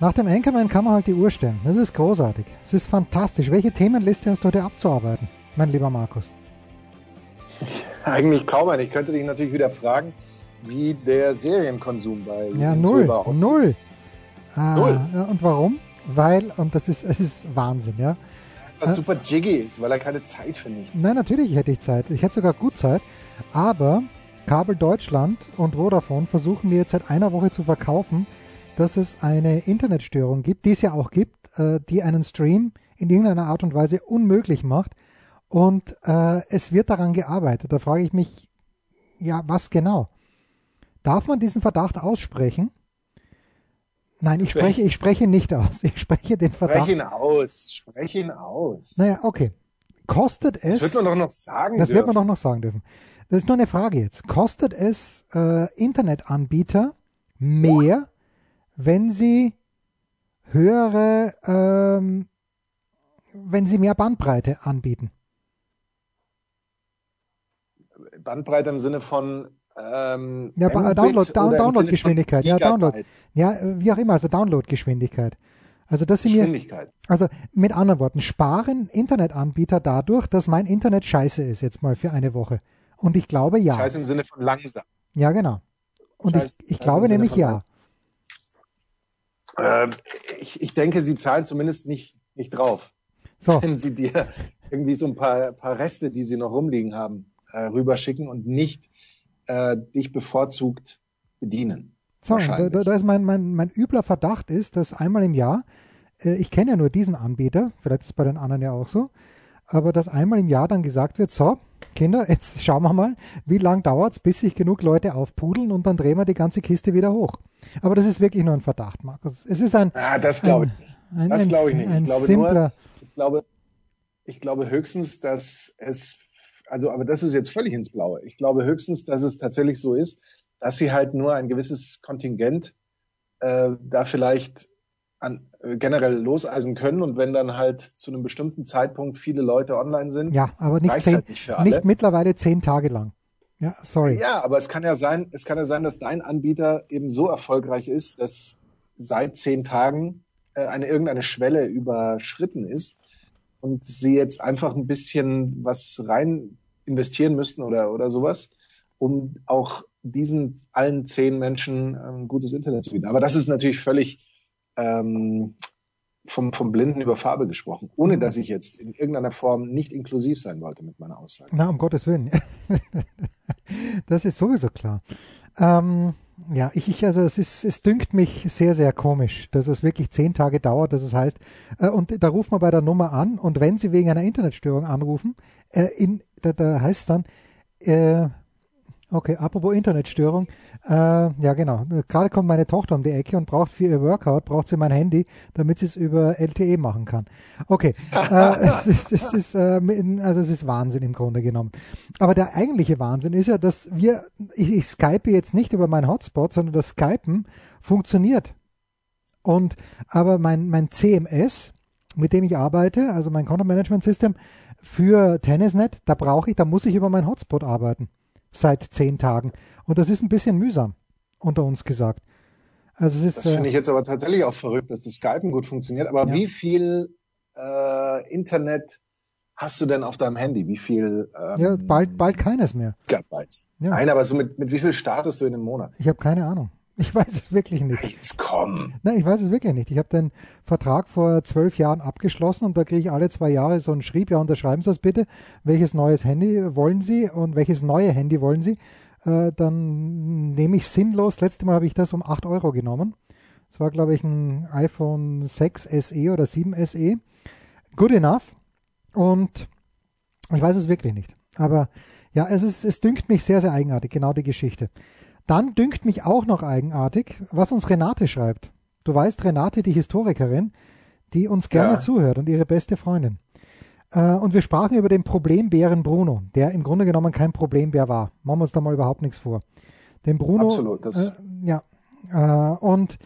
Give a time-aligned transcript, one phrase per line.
[0.00, 1.58] Nach dem Anchorman kann man halt die Uhr stellen.
[1.64, 2.46] Das ist großartig.
[2.64, 3.50] Es ist fantastisch.
[3.50, 6.30] Welche Themenliste hast du heute abzuarbeiten, mein lieber Markus?
[8.04, 8.84] Eigentlich kaum eine.
[8.84, 10.12] Ich könnte dich natürlich wieder fragen,
[10.62, 13.06] wie der Serienkonsum bei Ja, null.
[13.32, 13.74] Null.
[14.54, 15.26] Ah, null.
[15.30, 15.80] Und warum?
[16.06, 18.16] Weil, und das ist, es ist Wahnsinn, ja.
[18.80, 22.08] Was super jiggy ist, weil er keine Zeit für nichts Nein, natürlich hätte ich Zeit.
[22.10, 23.02] Ich hätte sogar gut Zeit.
[23.52, 24.04] Aber
[24.46, 28.28] Kabel Deutschland und Vodafone versuchen mir jetzt seit einer Woche zu verkaufen,
[28.78, 33.10] dass es eine Internetstörung gibt, die es ja auch gibt, äh, die einen Stream in
[33.10, 34.92] irgendeiner Art und Weise unmöglich macht.
[35.48, 37.72] Und äh, es wird daran gearbeitet.
[37.72, 38.48] Da frage ich mich,
[39.18, 40.06] ja, was genau?
[41.02, 42.70] Darf man diesen Verdacht aussprechen?
[44.20, 45.82] Nein, ich spreche, ich spreche nicht aus.
[45.82, 46.80] Ich spreche den Verdacht.
[46.80, 47.72] Sprech ihn aus.
[47.72, 48.96] Sprech ihn aus.
[48.96, 49.52] Naja, okay.
[50.06, 50.78] Kostet es.
[50.78, 51.96] Das wird man doch noch sagen Das dürfen.
[51.98, 52.82] wird man doch noch sagen dürfen.
[53.28, 54.26] Das ist nur eine Frage jetzt.
[54.26, 56.94] Kostet es äh, Internetanbieter
[57.38, 58.08] mehr,
[58.78, 59.54] wenn sie
[60.52, 62.28] höhere, ähm,
[63.34, 65.10] wenn sie mehr Bandbreite anbieten?
[68.20, 73.04] Bandbreite im Sinne von ähm, Ja, Download, Down, Downloadgeschwindigkeit, ja, Download.
[73.34, 75.36] Ja, wie auch immer, also Downloadgeschwindigkeit.
[75.88, 81.42] Also dass sie mir, also mit anderen Worten, sparen Internetanbieter dadurch, dass mein Internet scheiße
[81.42, 82.60] ist jetzt mal für eine Woche.
[82.96, 83.74] Und ich glaube ja.
[83.74, 84.84] Scheiße im Sinne von langsam.
[85.14, 85.62] Ja, genau.
[86.18, 87.60] Und Scheiß- ich, ich glaube nämlich ja.
[89.58, 89.90] Ähm,
[90.40, 92.92] ich, ich denke, sie zahlen zumindest nicht, nicht drauf.
[93.38, 94.28] So, Wenn sie dir
[94.70, 98.90] irgendwie so ein paar, paar Reste, die sie noch rumliegen haben, äh, rüberschicken und nicht
[99.46, 101.00] äh, dich bevorzugt
[101.40, 101.96] bedienen.
[102.20, 102.36] so
[102.68, 105.64] da da ist mein, mein, mein übler Verdacht ist, dass einmal im Jahr,
[106.20, 108.88] äh, ich kenne ja nur diesen Anbieter, vielleicht ist es bei den anderen ja auch
[108.88, 109.10] so,
[109.66, 111.58] aber dass einmal im Jahr dann gesagt wird, so,
[111.94, 113.16] Kinder, jetzt schauen wir mal,
[113.46, 116.94] wie lang dauert's, bis sich genug Leute aufpudeln und dann drehen wir die ganze Kiste
[116.94, 117.32] wieder hoch.
[117.82, 119.44] Aber das ist wirklich nur ein Verdacht, Markus.
[119.46, 120.96] Es ist ein, Ah, das glaube ich nicht.
[121.16, 121.86] ein, Das ein, glaube ich nicht.
[121.88, 122.72] Ich ein glaube simpler, nur-
[123.02, 123.44] Ich glaube,
[124.24, 126.18] ich glaube höchstens, dass es,
[126.68, 128.20] also, aber das ist jetzt völlig ins Blaue.
[128.24, 130.20] Ich glaube höchstens, dass es tatsächlich so ist,
[130.60, 132.74] dass sie halt nur ein gewisses Kontingent
[133.40, 134.68] äh, da vielleicht
[135.20, 139.76] an, äh, generell loseisen können und wenn dann halt zu einem bestimmten Zeitpunkt viele Leute
[139.76, 143.12] online sind, ja, aber nicht, zehn, halt nicht nicht mittlerweile zehn Tage lang.
[143.60, 144.18] Ja, sorry.
[144.18, 147.26] Ja, aber es kann ja sein, es kann ja sein, dass dein Anbieter eben so
[147.26, 148.56] erfolgreich ist, dass
[148.94, 150.22] seit zehn Tagen
[150.54, 153.00] äh, eine irgendeine Schwelle überschritten ist
[153.60, 158.50] und sie jetzt einfach ein bisschen was rein investieren müssten oder oder sowas,
[158.98, 163.06] um auch diesen allen zehn Menschen ähm, gutes Internet zu bieten.
[163.06, 164.20] Aber das ist natürlich völlig
[164.78, 165.56] ähm,
[166.26, 170.40] vom, vom Blinden über Farbe gesprochen, ohne dass ich jetzt in irgendeiner Form nicht inklusiv
[170.40, 171.50] sein wollte mit meiner Aussage.
[171.54, 172.30] Na, um Gottes Willen.
[174.06, 175.02] das ist sowieso klar.
[175.58, 176.14] Ähm,
[176.52, 180.10] ja, ich, ich, also es ist, es dünkt mich sehr, sehr komisch, dass es wirklich
[180.10, 181.38] zehn Tage dauert, dass es heißt,
[181.78, 184.84] äh, und da ruft man bei der Nummer an und wenn sie wegen einer Internetstörung
[184.84, 185.34] anrufen,
[185.70, 187.24] äh, in, da, da heißt es dann,
[187.80, 188.28] äh,
[189.10, 190.46] okay, apropos Internetstörung,
[190.88, 194.44] äh, ja genau, gerade kommt meine Tochter um die Ecke und braucht für ihr Workout,
[194.44, 197.26] braucht sie mein Handy, damit sie es über LTE machen kann.
[197.66, 199.80] Okay, äh, es ist, es ist, äh,
[200.22, 201.72] also es ist Wahnsinn im Grunde genommen.
[202.18, 204.24] Aber der eigentliche Wahnsinn ist ja, dass wir,
[204.54, 207.46] ich, ich skype jetzt nicht über meinen Hotspot, sondern das Skypen
[207.80, 208.52] funktioniert.
[209.42, 209.76] Und
[210.08, 211.72] aber mein, mein CMS,
[212.16, 214.34] mit dem ich arbeite, also mein Content Management System
[214.80, 218.08] für Tennisnet, da brauche ich, da muss ich über meinen Hotspot arbeiten.
[218.52, 219.52] Seit zehn Tagen.
[219.84, 220.94] Und das ist ein bisschen mühsam,
[221.38, 222.20] unter uns gesagt.
[222.94, 225.66] Also ist, Das äh, finde ich jetzt aber tatsächlich auch verrückt, dass das Skypen gut
[225.66, 226.08] funktioniert.
[226.08, 226.34] Aber Ja.
[226.34, 227.14] wie viel
[227.56, 229.00] äh, Internet
[229.54, 230.66] hast du denn auf deinem Handy?
[230.66, 232.94] Wie viel ähm, ja, bald, bald keines mehr.
[233.06, 233.64] Gigabytes?
[233.78, 233.90] Ja.
[233.90, 235.92] Nein, aber so mit, mit wie viel startest du in einem Monat?
[235.98, 236.70] Ich habe keine Ahnung.
[237.00, 238.02] Ich weiß es wirklich nicht.
[238.02, 238.94] Jetzt komm.
[239.04, 239.92] Nein, ich weiß es wirklich nicht.
[239.92, 240.32] Ich habe den
[240.64, 244.32] Vertrag vor zwölf Jahren abgeschlossen und da kriege ich alle zwei Jahre so einen Schrieb,
[244.32, 245.26] ja, unterschreiben Sie das bitte.
[245.62, 248.78] Welches neues Handy wollen Sie und welches neue Handy wollen Sie?
[249.24, 251.40] Äh, dann nehme ich sinnlos.
[251.40, 253.14] Letztes Mal habe ich das um 8 Euro genommen.
[253.68, 257.14] Das war, glaube ich, ein iPhone 6 SE oder 7 SE.
[257.94, 258.56] Good enough.
[259.14, 259.68] Und
[260.52, 261.32] ich weiß es wirklich nicht.
[261.54, 261.90] Aber
[262.32, 264.90] ja, es, ist, es dünkt mich sehr, sehr eigenartig, genau die Geschichte.
[265.48, 268.70] Dann dünkt mich auch noch eigenartig, was uns Renate schreibt.
[269.02, 270.72] Du weißt, Renate, die Historikerin,
[271.32, 272.00] die uns gerne ja.
[272.00, 273.38] zuhört und ihre beste Freundin.
[274.12, 278.30] Äh, und wir sprachen über den Problembären Bruno, der im Grunde genommen kein Problembär war.
[278.42, 279.62] Machen wir uns da mal überhaupt nichts vor.
[280.26, 280.66] Den Bruno.
[280.66, 281.06] Absolut.
[281.06, 281.30] Äh,
[281.62, 281.82] ja.
[282.30, 283.18] Äh, und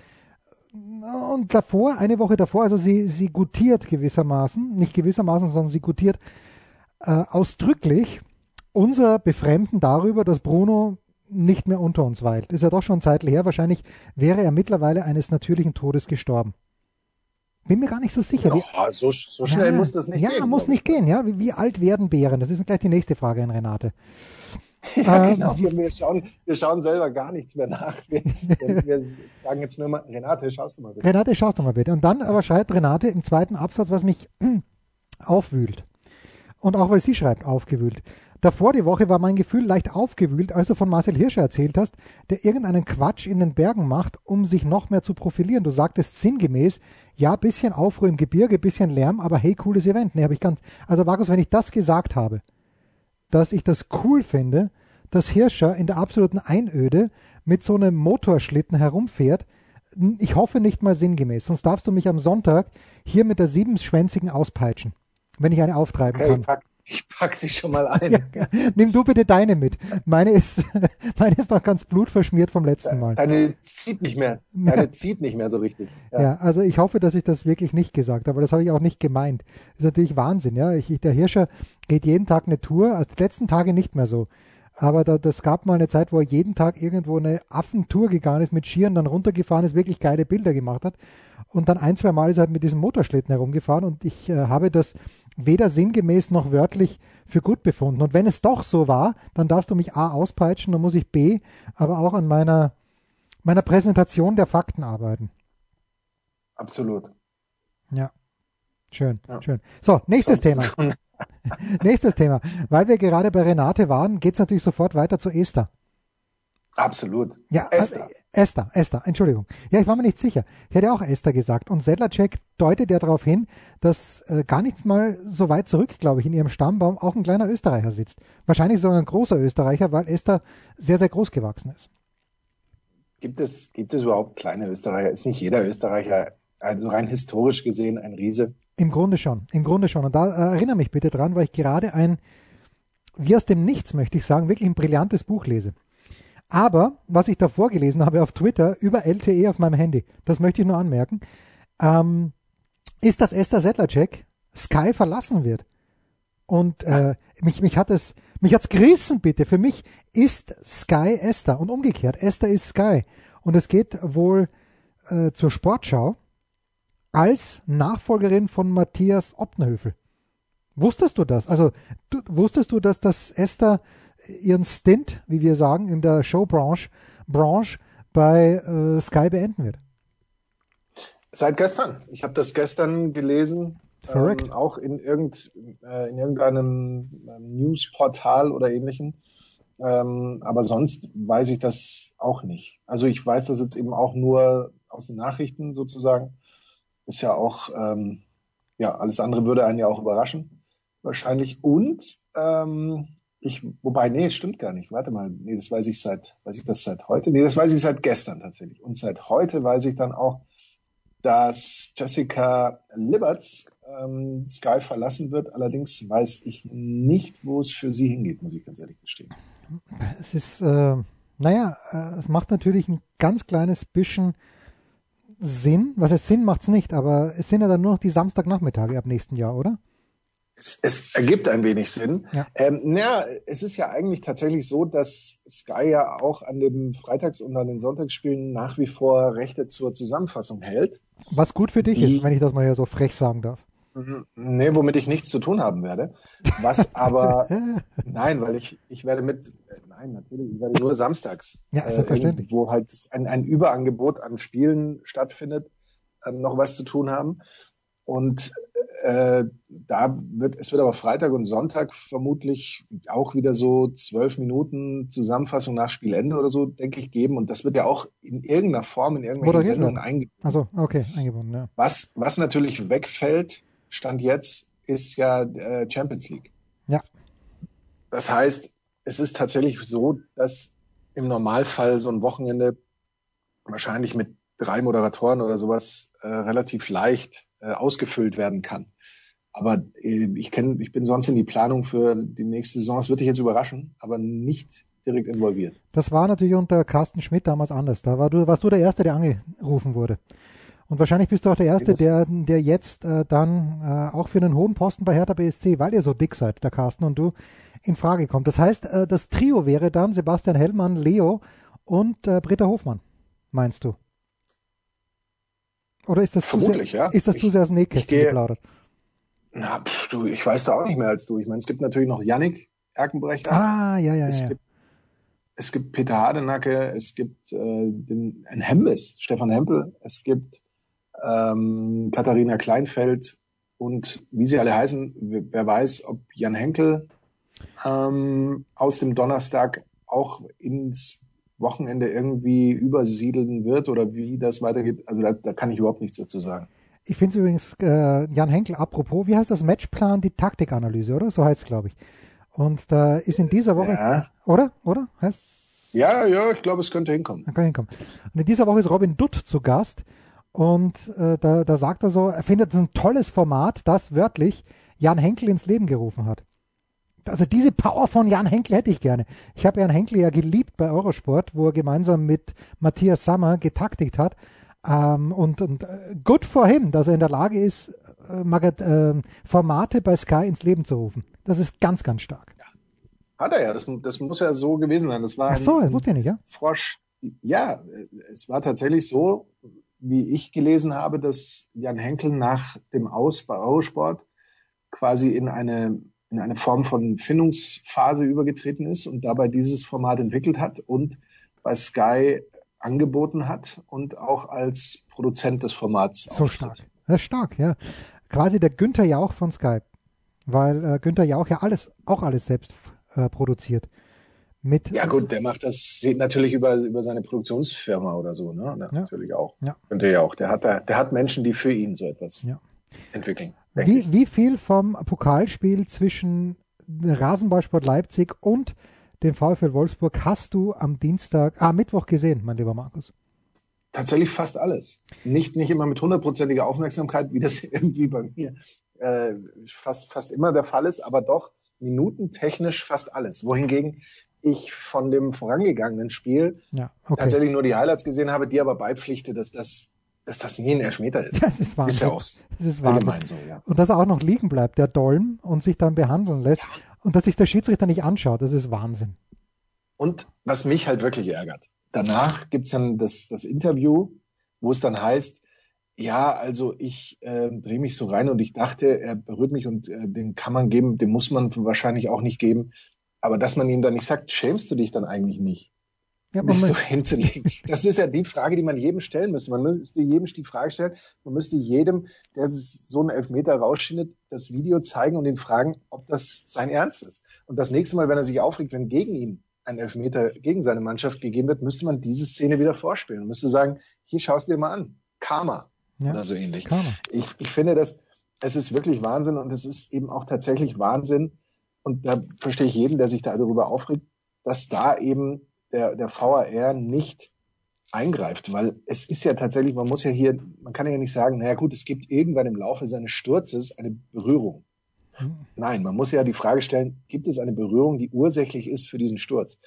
[1.33, 6.19] und davor, eine Woche davor, also sie, sie gutiert gewissermaßen, nicht gewissermaßen, sondern sie gutiert
[7.01, 8.23] äh, ausdrücklich
[8.73, 10.97] unser Befremden darüber, dass Bruno
[11.32, 12.52] nicht mehr unter uns weilt.
[12.52, 13.44] Ist ja doch schon Zeit her.
[13.44, 13.82] Wahrscheinlich
[14.14, 16.55] wäre er mittlerweile eines natürlichen Todes gestorben.
[17.67, 18.55] Bin mir gar nicht so sicher.
[18.55, 20.38] Ja, so, so schnell ja, muss das nicht ja, gehen.
[20.40, 21.06] Ja, muss nicht gehen.
[21.06, 22.40] Ja, wie, wie, alt werden Bären?
[22.40, 23.93] Das ist gleich die nächste Frage an Renate.
[24.96, 25.56] Ja, ähm, genau.
[25.56, 27.94] Wir, wir, schauen, wir schauen selber gar nichts mehr nach.
[28.08, 28.25] Wir,
[28.85, 31.06] wir, sagen jetzt nur mal, Renate, schaust du mal bitte.
[31.06, 31.93] Renate, schaust du mal bitte.
[31.93, 34.28] Und dann aber schreibt Renate im zweiten Absatz, was mich
[35.25, 35.85] aufwühlt.
[36.58, 38.02] Und auch weil sie schreibt, aufgewühlt.
[38.43, 41.94] Davor die Woche war mein Gefühl leicht aufgewühlt, als du von Marcel Hirscher erzählt hast,
[42.29, 45.62] der irgendeinen Quatsch in den Bergen macht, um sich noch mehr zu profilieren.
[45.62, 46.81] Du sagtest sinngemäß,
[47.15, 50.17] ja, bisschen Aufruhr im Gebirge, bisschen Lärm, aber hey, cooles Event.
[50.17, 52.43] Nee, habe ich ganz, also Markus, wenn ich das gesagt habe,
[53.31, 54.73] dass ich das cool finde,
[55.11, 57.12] dass Hirscher in der absoluten Einöde
[57.45, 59.47] mit so einem Motorschlitten herumfährt,
[60.19, 62.73] ich hoffe nicht mal sinngemäß, sonst darfst du mich am Sonntag
[63.06, 64.95] hier mit der siebenschwänzigen auspeitschen,
[65.38, 66.43] wenn ich eine auftreiben hey, kann.
[66.43, 68.12] Pack, ich pack sie schon mal ein.
[68.12, 69.79] Ja, nimm du bitte deine mit.
[70.05, 70.64] Meine ist,
[71.19, 73.14] meine ist noch ganz blutverschmiert vom letzten Mal.
[73.14, 74.40] Deine zieht nicht mehr.
[74.52, 75.88] Deine zieht nicht mehr so richtig.
[76.11, 76.23] Ja.
[76.23, 76.37] ja.
[76.37, 79.00] also ich hoffe, dass ich das wirklich nicht gesagt habe, das habe ich auch nicht
[79.00, 79.43] gemeint.
[79.76, 80.73] Das ist natürlich Wahnsinn, ja.
[80.75, 81.46] Ich, der Hirscher
[81.88, 84.28] geht jeden Tag eine Tour, also die letzten Tage nicht mehr so.
[84.75, 88.40] Aber da, das gab mal eine Zeit, wo er jeden Tag irgendwo eine Affentour gegangen
[88.40, 90.94] ist mit Skiern, dann runtergefahren ist, wirklich geile Bilder gemacht hat.
[91.49, 94.46] Und dann ein, zwei Mal ist er halt mit diesem Motorschlitten herumgefahren und ich äh,
[94.46, 94.94] habe das
[95.37, 98.02] weder sinngemäß noch wörtlich für gut befunden.
[98.02, 101.11] Und wenn es doch so war, dann darfst du mich A auspeitschen, dann muss ich
[101.11, 101.40] B
[101.75, 102.75] aber auch an meiner,
[103.43, 105.31] meiner Präsentation der Fakten arbeiten.
[106.55, 107.11] Absolut.
[107.90, 108.11] Ja.
[108.90, 109.40] Schön, ja.
[109.40, 109.61] schön.
[109.81, 110.94] So, nächstes Sonst Thema.
[111.82, 112.40] nächstes Thema.
[112.69, 115.70] Weil wir gerade bei Renate waren, geht es natürlich sofort weiter zu Esther.
[116.77, 117.39] Absolut.
[117.51, 118.09] Ja, Esther.
[118.09, 119.47] Äh, Esther, Esther, Entschuldigung.
[119.71, 120.45] Ja, ich war mir nicht sicher.
[120.71, 121.71] Ich hätte auch Esther gesagt.
[121.71, 123.47] Und Sedlacek deutet ja darauf hin,
[123.81, 127.25] dass äh, gar nicht mal so weit zurück, glaube ich, in ihrem Stammbaum auch ein
[127.25, 128.21] kleiner Österreicher sitzt.
[128.47, 130.41] Wahrscheinlich sogar ein großer Österreicher, weil Esther
[130.79, 131.91] sehr, sehr groß gewachsen ist.
[133.21, 135.11] Gibt es, gibt es überhaupt kleine Österreicher?
[135.11, 138.55] Ist nicht jeder Österreicher, also rein historisch gesehen, ein Riese?
[138.77, 140.07] Im Grunde schon, im Grunde schon.
[140.07, 142.19] Und da äh, erinnere mich bitte dran, weil ich gerade ein,
[143.17, 145.75] wie aus dem Nichts möchte ich sagen, wirklich ein brillantes Buch lese.
[146.52, 150.60] Aber was ich davor gelesen habe auf Twitter über LTE auf meinem Handy, das möchte
[150.60, 151.20] ich nur anmerken,
[151.81, 152.32] ähm,
[153.00, 155.64] ist, dass Esther Sedlacek Sky verlassen wird.
[156.44, 159.46] Und äh, mich, mich hat es, mich hat's gerissen, bitte.
[159.46, 159.82] Für mich
[160.12, 162.22] ist Sky Esther und umgekehrt.
[162.22, 163.06] Esther ist Sky.
[163.40, 164.50] Und es geht wohl
[165.08, 166.16] äh, zur Sportschau
[167.12, 169.94] als Nachfolgerin von Matthias Optenhöfel.
[170.76, 171.46] Wusstest du das?
[171.46, 171.72] Also
[172.10, 173.81] du, wusstest du, dass das Esther
[174.27, 176.91] ihren Stint, wie wir sagen, in der Showbranche
[177.27, 177.79] Branche
[178.13, 179.77] bei äh, Sky beenden wird.
[181.33, 182.03] Seit gestern.
[182.09, 183.81] Ich habe das gestern gelesen.
[184.13, 185.53] Ähm, auch in, irgend,
[185.83, 189.15] äh, in irgendeinem ähm, Newsportal oder ähnlichem.
[189.79, 192.81] Ähm, aber sonst weiß ich das auch nicht.
[192.87, 196.37] Also ich weiß das jetzt eben auch nur aus den Nachrichten sozusagen.
[197.07, 198.23] Ist ja auch, ähm,
[198.79, 200.62] ja, alles andere würde einen ja auch überraschen.
[201.02, 201.62] Wahrscheinlich.
[201.62, 202.05] Und
[202.37, 203.09] ähm,
[203.44, 204.92] ich, wobei, nee, es stimmt gar nicht.
[204.92, 207.32] Warte mal, nee, das weiß ich seit, weiß ich das seit heute?
[207.32, 208.80] Nee, das weiß ich seit gestern tatsächlich.
[208.82, 210.42] Und seit heute weiß ich dann auch,
[211.22, 213.66] dass Jessica Liberts
[214.00, 215.52] ähm, Sky verlassen wird.
[215.54, 219.30] Allerdings weiß ich nicht, wo es für sie hingeht, muss ich ganz ehrlich gestehen.
[220.20, 220.96] Es ist, äh,
[221.38, 224.34] naja, äh, es macht natürlich ein ganz kleines bisschen
[225.40, 225.94] Sinn.
[225.96, 228.96] Was heißt Sinn macht es nicht, aber es sind ja dann nur noch die Samstagnachmittage
[228.96, 229.78] ab nächsten Jahr, oder?
[230.62, 232.28] Es, es ergibt ein wenig Sinn.
[232.33, 232.47] Ja.
[232.54, 237.40] Ähm, naja, es ist ja eigentlich tatsächlich so, dass Sky ja auch an den Freitags-
[237.40, 241.00] und an den Sonntagsspielen nach wie vor Rechte zur Zusammenfassung hält.
[241.33, 243.59] Was gut für dich die, ist, wenn ich das mal hier so frech sagen darf.
[243.95, 244.25] Mhm.
[244.37, 246.14] Nee, womit ich nichts zu tun haben werde.
[246.61, 247.49] Was aber,
[248.04, 249.50] nein, weil ich, ich werde mit,
[249.88, 252.49] nein, natürlich, ich werde nur samstags, ja, selbstverständlich.
[252.49, 255.69] Äh, wo halt ein, ein Überangebot an Spielen stattfindet,
[256.25, 257.40] äh, noch was zu tun haben.
[258.12, 258.52] Und
[259.04, 265.09] äh, da wird, es wird aber Freitag und Sonntag vermutlich auch wieder so zwölf Minuten
[265.09, 267.38] Zusammenfassung nach Spielende oder so, denke ich, geben.
[267.38, 270.45] Und das wird ja auch in irgendeiner Form in irgendwelchen Sendungen eingebunden.
[270.47, 271.69] Also okay, eingebunden, ja.
[271.75, 276.52] Was, was natürlich wegfällt, Stand jetzt, ist ja äh, Champions League.
[276.88, 277.00] Ja.
[278.11, 278.71] Das heißt,
[279.04, 280.76] es ist tatsächlich so, dass
[281.14, 282.76] im Normalfall so ein Wochenende
[283.64, 288.87] wahrscheinlich mit drei Moderatoren oder sowas äh, relativ leicht äh, ausgefüllt werden kann.
[289.52, 292.99] Aber äh, ich kenn, ich bin sonst in die Planung für die nächste Saison.
[292.99, 295.81] Es wird dich jetzt überraschen, aber nicht direkt involviert.
[295.92, 298.02] Das war natürlich unter Carsten Schmidt damals anders.
[298.02, 300.19] Da war du, warst du der Erste, der angerufen wurde.
[300.88, 304.38] Und wahrscheinlich bist du auch der Erste, der, der jetzt äh, dann äh, auch für
[304.38, 307.33] einen hohen Posten bei Hertha BSC, weil ihr so dick seid, der Carsten und du,
[307.83, 308.47] in Frage kommt.
[308.47, 311.40] Das heißt, äh, das Trio wäre dann Sebastian Hellmann, Leo
[311.85, 313.00] und äh, Britta Hofmann,
[313.50, 313.95] meinst du?
[316.06, 317.12] Oder ist das Vermutlich, zu sehr, ja.
[317.12, 318.59] ist das ich, zu sehr aus dem Nähkästchen gehe, geplaudert?
[319.52, 321.38] Na, pff, du, ich weiß da auch nicht mehr als du.
[321.38, 323.52] Ich meine, es gibt natürlich noch Yannick Erkenbrecher.
[323.52, 324.49] Ah, ja, ja, es ja.
[324.49, 324.61] Gibt,
[325.56, 330.62] es gibt Peter Hardenacke, es gibt äh, den ein Hembes, Stefan Hempel, es gibt
[331.23, 333.37] ähm, Katharina Kleinfeld
[333.78, 335.14] und wie sie alle heißen,
[335.50, 337.09] wer weiß, ob Jan Henkel
[337.85, 341.21] ähm, aus dem Donnerstag auch ins
[341.62, 345.02] Wochenende irgendwie übersiedeln wird oder wie das weitergeht.
[345.07, 346.69] Also da, da kann ich überhaupt nichts dazu sagen.
[347.04, 351.31] Ich finde es übrigens, äh, Jan Henkel, apropos, wie heißt das Matchplan, die Taktikanalyse, oder?
[351.31, 351.97] So heißt es, glaube ich.
[352.50, 354.73] Und da ist in dieser Woche, Ja, oder?
[354.85, 355.09] Oder?
[355.21, 357.45] Heißt ja, ja ich glaube, es könnte hinkommen.
[357.47, 357.90] Kann hinkommen.
[358.33, 360.04] Und in dieser Woche ist Robin Dutt zu Gast
[360.52, 364.64] und äh, da, da sagt er so, er findet es ein tolles Format, das wörtlich
[364.99, 366.45] Jan Henkel ins Leben gerufen hat.
[367.29, 369.25] Also diese Power von Jan Henkel hätte ich gerne.
[369.55, 374.19] Ich habe Jan Henkel ja geliebt bei Eurosport, wo er gemeinsam mit Matthias Sammer getaktigt
[374.19, 374.37] hat.
[374.87, 377.88] Ähm, und und äh, good for him, dass er in der Lage ist,
[378.29, 379.14] äh, Magat, äh,
[379.45, 381.25] Formate bei Sky ins Leben zu rufen.
[381.45, 382.52] Das ist ganz, ganz stark.
[383.43, 385.21] Hat er ja, das, das muss ja so gewesen sein.
[385.23, 386.38] Das war Ach so, das wusste ich nicht, ja?
[386.45, 387.00] Frosch.
[387.41, 387.83] Ja,
[388.31, 389.49] es war tatsächlich so,
[389.99, 394.21] wie ich gelesen habe, dass Jan Henkel nach dem Aus bei Eurosport
[394.93, 396.00] quasi in eine,
[396.33, 401.19] in eine Form von Findungsphase übergetreten ist und dabei dieses Format entwickelt hat und
[401.62, 402.41] bei Sky
[402.79, 406.79] angeboten hat und auch als Produzent des Formats So stark.
[407.07, 407.77] Das ist stark, ja.
[408.31, 409.85] Quasi der Günther Jauch von Skype.
[410.47, 412.73] Weil äh, Günther Jauch ja alles, auch alles selbst
[413.15, 413.89] äh, produziert.
[414.62, 418.65] Mit, Ja gut, der macht das natürlich über, über seine Produktionsfirma oder so, ne?
[418.65, 418.77] Ja.
[418.77, 419.57] Natürlich auch.
[419.61, 419.77] Ja.
[419.89, 420.35] Könnte ja auch.
[420.37, 422.61] Der hat da, der hat Menschen, die für ihn so etwas Ja.
[423.12, 423.55] entwickeln.
[423.75, 426.57] Wie, wie viel vom Pokalspiel zwischen
[427.02, 428.75] Rasenballsport Leipzig und
[429.23, 433.12] dem VfL Wolfsburg hast du am Dienstag, ah, Mittwoch gesehen, mein lieber Markus?
[433.93, 435.00] Tatsächlich fast alles.
[435.25, 438.55] Nicht, nicht immer mit hundertprozentiger Aufmerksamkeit, wie das irgendwie bei mir
[438.99, 439.35] äh,
[439.67, 443.45] fast, fast immer der Fall ist, aber doch minutentechnisch fast alles.
[443.45, 444.02] Wohingegen
[444.41, 447.17] ich von dem vorangegangenen Spiel Ja, okay.
[447.21, 449.93] tatsächlich nur die Highlights gesehen habe, die aber beipflichte, dass das,
[450.25, 451.43] dass das nie ein Elfmeter ist.
[451.43, 451.95] Das ist Wahnsinn.
[451.95, 452.23] Ist ja auch
[452.59, 453.26] Das ist Wahnsinn.
[453.26, 453.62] so, ja.
[453.64, 456.62] Und dass er auch noch liegen bleibt, der Dolm, und sich dann behandeln lässt.
[457.00, 459.17] Und dass sich der Schiedsrichter nicht anschaut, das ist Wahnsinn.
[459.97, 464.11] Und was mich halt wirklich ärgert, danach gibt's dann das, das Interview,
[464.61, 465.43] wo es dann heißt,
[465.97, 469.88] ja, also ich äh, drehe mich so rein und ich dachte, er berührt mich und
[469.88, 472.73] äh, den kann man geben, den muss man wahrscheinlich auch nicht geben.
[473.21, 475.72] Aber dass man ihm dann nicht sagt, schämst du dich dann eigentlich nicht,
[476.35, 477.51] Ja, mich so hinzulegen?
[477.67, 479.51] Das ist ja die Frage, die man jedem stellen müsste.
[479.51, 484.51] Man müsste jedem die Frage stellen, man müsste jedem, der so einen Elfmeter rausschneidet, das
[484.51, 487.25] Video zeigen und ihn fragen, ob das sein Ernst ist.
[487.47, 490.81] Und das nächste Mal, wenn er sich aufregt, wenn gegen ihn ein Elfmeter gegen seine
[490.81, 494.53] Mannschaft gegeben wird, müsste man diese Szene wieder vorspielen und müsste sagen, hier schaust du
[494.53, 494.97] dir mal an.
[495.21, 496.65] Karma Ja, oder so ähnlich.
[496.65, 496.93] Karma.
[497.11, 497.99] Ich, ich finde, dass
[498.41, 501.39] es ist wirklich Wahnsinn und es ist eben auch tatsächlich Wahnsinn.
[501.85, 504.05] Und da verstehe ich jeden, der sich da darüber aufregt,
[504.43, 507.33] dass da eben der, der VAR nicht
[507.93, 511.38] eingreift, weil es ist ja tatsächlich, man muss ja hier, man kann ja nicht sagen,
[511.38, 514.64] naja gut, es gibt irgendwann im Laufe seines Sturzes eine Berührung.
[515.57, 518.99] Nein, man muss ja die Frage stellen, gibt es eine Berührung, die ursächlich ist für
[518.99, 519.59] diesen Sturz?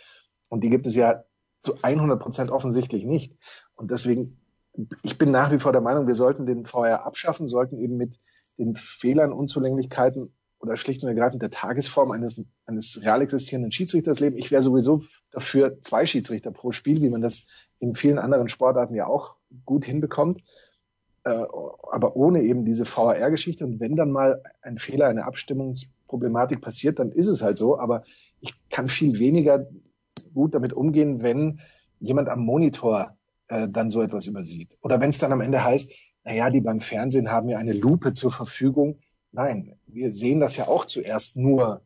[0.50, 1.24] Und die gibt es ja
[1.62, 3.36] zu 100 Prozent offensichtlich nicht.
[3.76, 4.38] Und deswegen,
[5.04, 8.20] ich bin nach wie vor der Meinung, wir sollten den VR abschaffen, sollten eben mit
[8.58, 10.34] den Fehlern, Unzulänglichkeiten
[10.66, 14.38] oder schlicht und ergreifend der Tagesform eines, eines real existierenden Schiedsrichters leben.
[14.38, 17.48] Ich wäre sowieso dafür zwei Schiedsrichter pro Spiel, wie man das
[17.80, 20.42] in vielen anderen Sportarten ja auch gut hinbekommt.
[21.24, 21.44] Äh,
[21.92, 23.66] aber ohne eben diese VAR-Geschichte.
[23.66, 27.80] Und wenn dann mal ein Fehler, eine Abstimmungsproblematik passiert, dann ist es halt so.
[27.80, 28.04] Aber
[28.42, 29.68] ich kann viel weniger
[30.34, 31.62] gut damit umgehen, wenn
[32.00, 33.18] jemand am Monitor
[33.48, 34.78] äh, dann so etwas übersieht.
[34.82, 35.94] Oder wenn es dann am Ende heißt,
[36.24, 39.00] naja, die beim Fernsehen haben ja eine Lupe zur Verfügung.
[39.36, 41.82] Nein, wir sehen das ja auch zuerst nur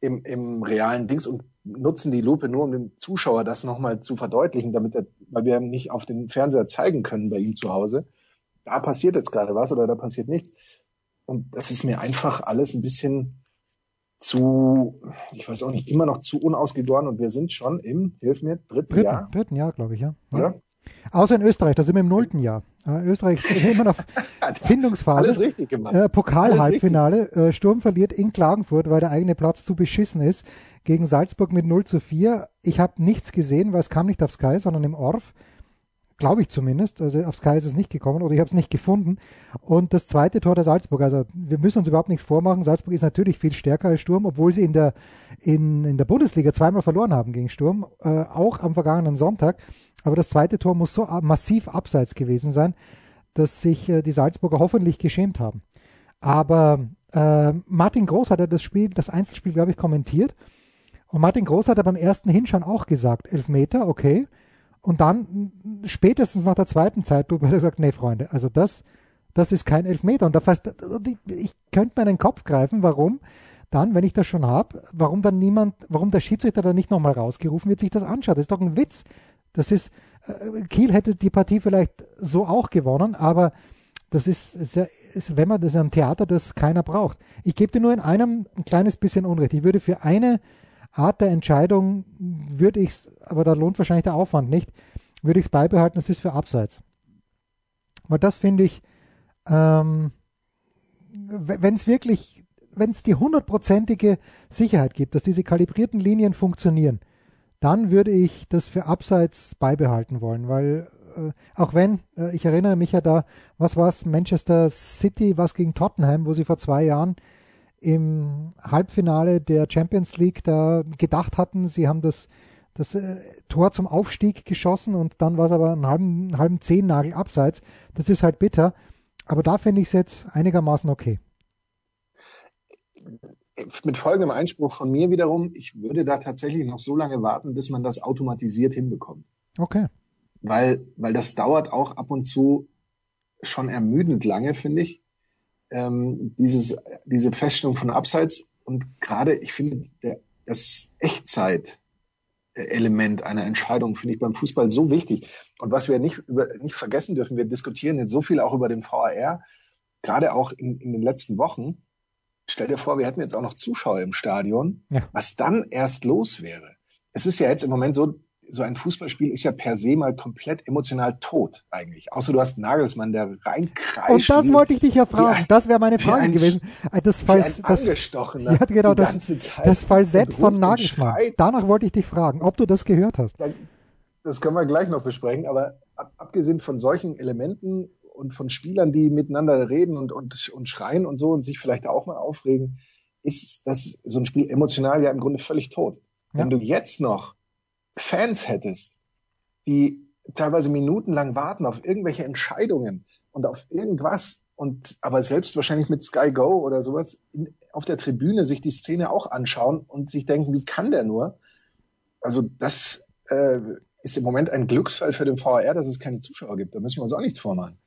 [0.00, 4.16] im, im realen Dings und nutzen die Lupe nur, um dem Zuschauer das nochmal zu
[4.16, 8.06] verdeutlichen, damit er, weil wir nicht auf den Fernseher zeigen können bei ihm zu Hause.
[8.64, 10.52] Da passiert jetzt gerade was oder da passiert nichts.
[11.24, 13.42] Und das ist mir einfach alles ein bisschen
[14.18, 15.00] zu,
[15.32, 18.56] ich weiß auch nicht, immer noch zu unausgegoren und wir sind schon im, hilf mir,
[18.56, 20.14] dritten Dritten, Jahr, dritten Jahr, glaube ich, ja.
[20.32, 20.54] ja.
[21.12, 22.62] Außer in Österreich, da sind wir im nullten Jahr.
[22.86, 23.96] In Österreich immer noch
[24.62, 25.18] Findungsphase.
[25.18, 25.94] Alles richtig gemacht.
[25.94, 27.32] Äh, Pokal-Halbfinale.
[27.32, 30.44] Äh, Sturm verliert in Klagenfurt, weil der eigene Platz zu beschissen ist.
[30.84, 32.48] Gegen Salzburg mit 0 zu 4.
[32.62, 35.34] Ich habe nichts gesehen, weil es kam nicht auf Sky, sondern im Orf.
[36.20, 37.00] Glaube ich zumindest.
[37.00, 39.16] Also auf Sky ist es nicht gekommen oder ich habe es nicht gefunden.
[39.62, 41.00] Und das zweite Tor der Salzburg.
[41.00, 42.62] Also wir müssen uns überhaupt nichts vormachen.
[42.62, 44.92] Salzburg ist natürlich viel stärker als Sturm, obwohl sie in der,
[45.40, 47.86] in, in der Bundesliga zweimal verloren haben gegen Sturm.
[48.00, 49.56] Äh, auch am vergangenen Sonntag.
[50.04, 52.74] Aber das zweite Tor muss so massiv abseits gewesen sein,
[53.32, 55.62] dass sich äh, die Salzburger hoffentlich geschämt haben.
[56.20, 56.80] Aber
[57.14, 60.34] äh, Martin Groß hat ja das Spiel, das Einzelspiel, glaube ich, kommentiert.
[61.08, 64.28] Und Martin Groß hat ja beim ersten Hinschauen auch gesagt, Elfmeter, okay.
[64.82, 65.52] Und dann
[65.84, 68.82] spätestens nach der zweiten Zeitlupe hat er gesagt, nee, Freunde, also das,
[69.34, 70.26] das ist kein Elfmeter.
[70.26, 70.74] Und da fast,
[71.26, 73.20] ich könnte mir in den Kopf greifen, warum
[73.70, 77.12] dann, wenn ich das schon habe, warum dann niemand, warum der Schiedsrichter dann nicht nochmal
[77.12, 78.36] rausgerufen wird, sich das anschaut.
[78.36, 79.04] Das ist doch ein Witz.
[79.52, 79.90] Das ist,
[80.26, 83.52] äh, Kiel hätte die Partie vielleicht so auch gewonnen, aber
[84.10, 87.18] das ist, ist, ja, ist wenn man das ist ein Theater, das keiner braucht.
[87.44, 89.54] Ich gebe dir nur in einem ein kleines bisschen Unrecht.
[89.54, 90.40] Ich würde für eine
[90.92, 94.70] Art der Entscheidung, würde ich es, aber da lohnt wahrscheinlich der Aufwand nicht,
[95.22, 96.80] würde ich es beibehalten, das ist für Abseits.
[98.08, 98.82] Weil das finde ich,
[99.48, 100.12] ähm,
[101.12, 104.18] wenn es wirklich, wenn es die hundertprozentige
[104.48, 107.00] Sicherheit gibt, dass diese kalibrierten Linien funktionieren,
[107.60, 112.76] dann würde ich das für Abseits beibehalten wollen, weil äh, auch wenn, äh, ich erinnere
[112.76, 113.24] mich ja da,
[113.58, 117.16] was war es, Manchester City, was gegen Tottenham, wo sie vor zwei Jahren
[117.80, 122.28] im Halbfinale der Champions League da gedacht hatten, sie haben das,
[122.74, 123.16] das äh,
[123.48, 127.60] Tor zum Aufstieg geschossen und dann war es aber einen halben, einen halben Zehennagel abseits.
[127.94, 128.74] Das ist halt bitter,
[129.24, 131.18] aber da finde ich es jetzt einigermaßen okay
[133.84, 137.70] mit folgendem Einspruch von mir wiederum, ich würde da tatsächlich noch so lange warten, bis
[137.70, 139.26] man das automatisiert hinbekommt.
[139.58, 139.86] Okay.
[140.42, 142.68] Weil, weil das dauert auch ab und zu
[143.42, 145.02] schon ermüdend lange, finde ich.
[145.70, 153.94] Ähm, dieses, diese Feststellung von Abseits und gerade, ich finde, der, das Echtzeit-Element einer Entscheidung
[153.96, 155.28] finde ich beim Fußball so wichtig.
[155.58, 158.68] Und was wir nicht, über, nicht vergessen dürfen, wir diskutieren jetzt so viel auch über
[158.68, 159.44] den VAR,
[160.02, 161.82] gerade auch in, in den letzten Wochen
[162.50, 165.08] Stell dir vor, wir hätten jetzt auch noch Zuschauer im Stadion, ja.
[165.12, 166.74] was dann erst los wäre.
[167.12, 170.14] Es ist ja jetzt im Moment so, so ein Fußballspiel ist ja per se mal
[170.14, 172.12] komplett emotional tot eigentlich.
[172.12, 174.10] Außer du hast Nagelsmann, der reinkreischt.
[174.10, 175.36] Und das wollte ich dich ja fragen.
[175.36, 176.60] Ein, das wäre meine Frage ein, gewesen.
[176.92, 177.94] Äh, das, Falls, das, ja,
[178.66, 179.32] genau, das,
[179.64, 181.16] das Falsett von Nagelsmann.
[181.36, 183.36] Danach wollte ich dich fragen, ob du das gehört hast.
[184.22, 188.92] Das können wir gleich noch besprechen, aber ab, abgesehen von solchen Elementen und von Spielern,
[188.92, 192.78] die miteinander reden und, und, und schreien und so und sich vielleicht auch mal aufregen,
[193.22, 196.00] ist das so ein Spiel emotional ja im Grunde völlig tot.
[196.32, 196.40] Ja.
[196.40, 197.34] Wenn du jetzt noch
[197.96, 198.96] Fans hättest,
[199.66, 206.04] die teilweise minutenlang warten auf irgendwelche Entscheidungen und auf irgendwas und aber selbst wahrscheinlich mit
[206.04, 210.26] Sky Go oder sowas in, auf der Tribüne sich die Szene auch anschauen und sich
[210.26, 211.38] denken, wie kann der nur?
[212.20, 213.60] Also das äh,
[214.02, 216.74] ist im Moment ein Glücksfall für den VAR, dass es keine Zuschauer gibt.
[216.74, 217.78] Da müssen wir uns auch nichts vormachen.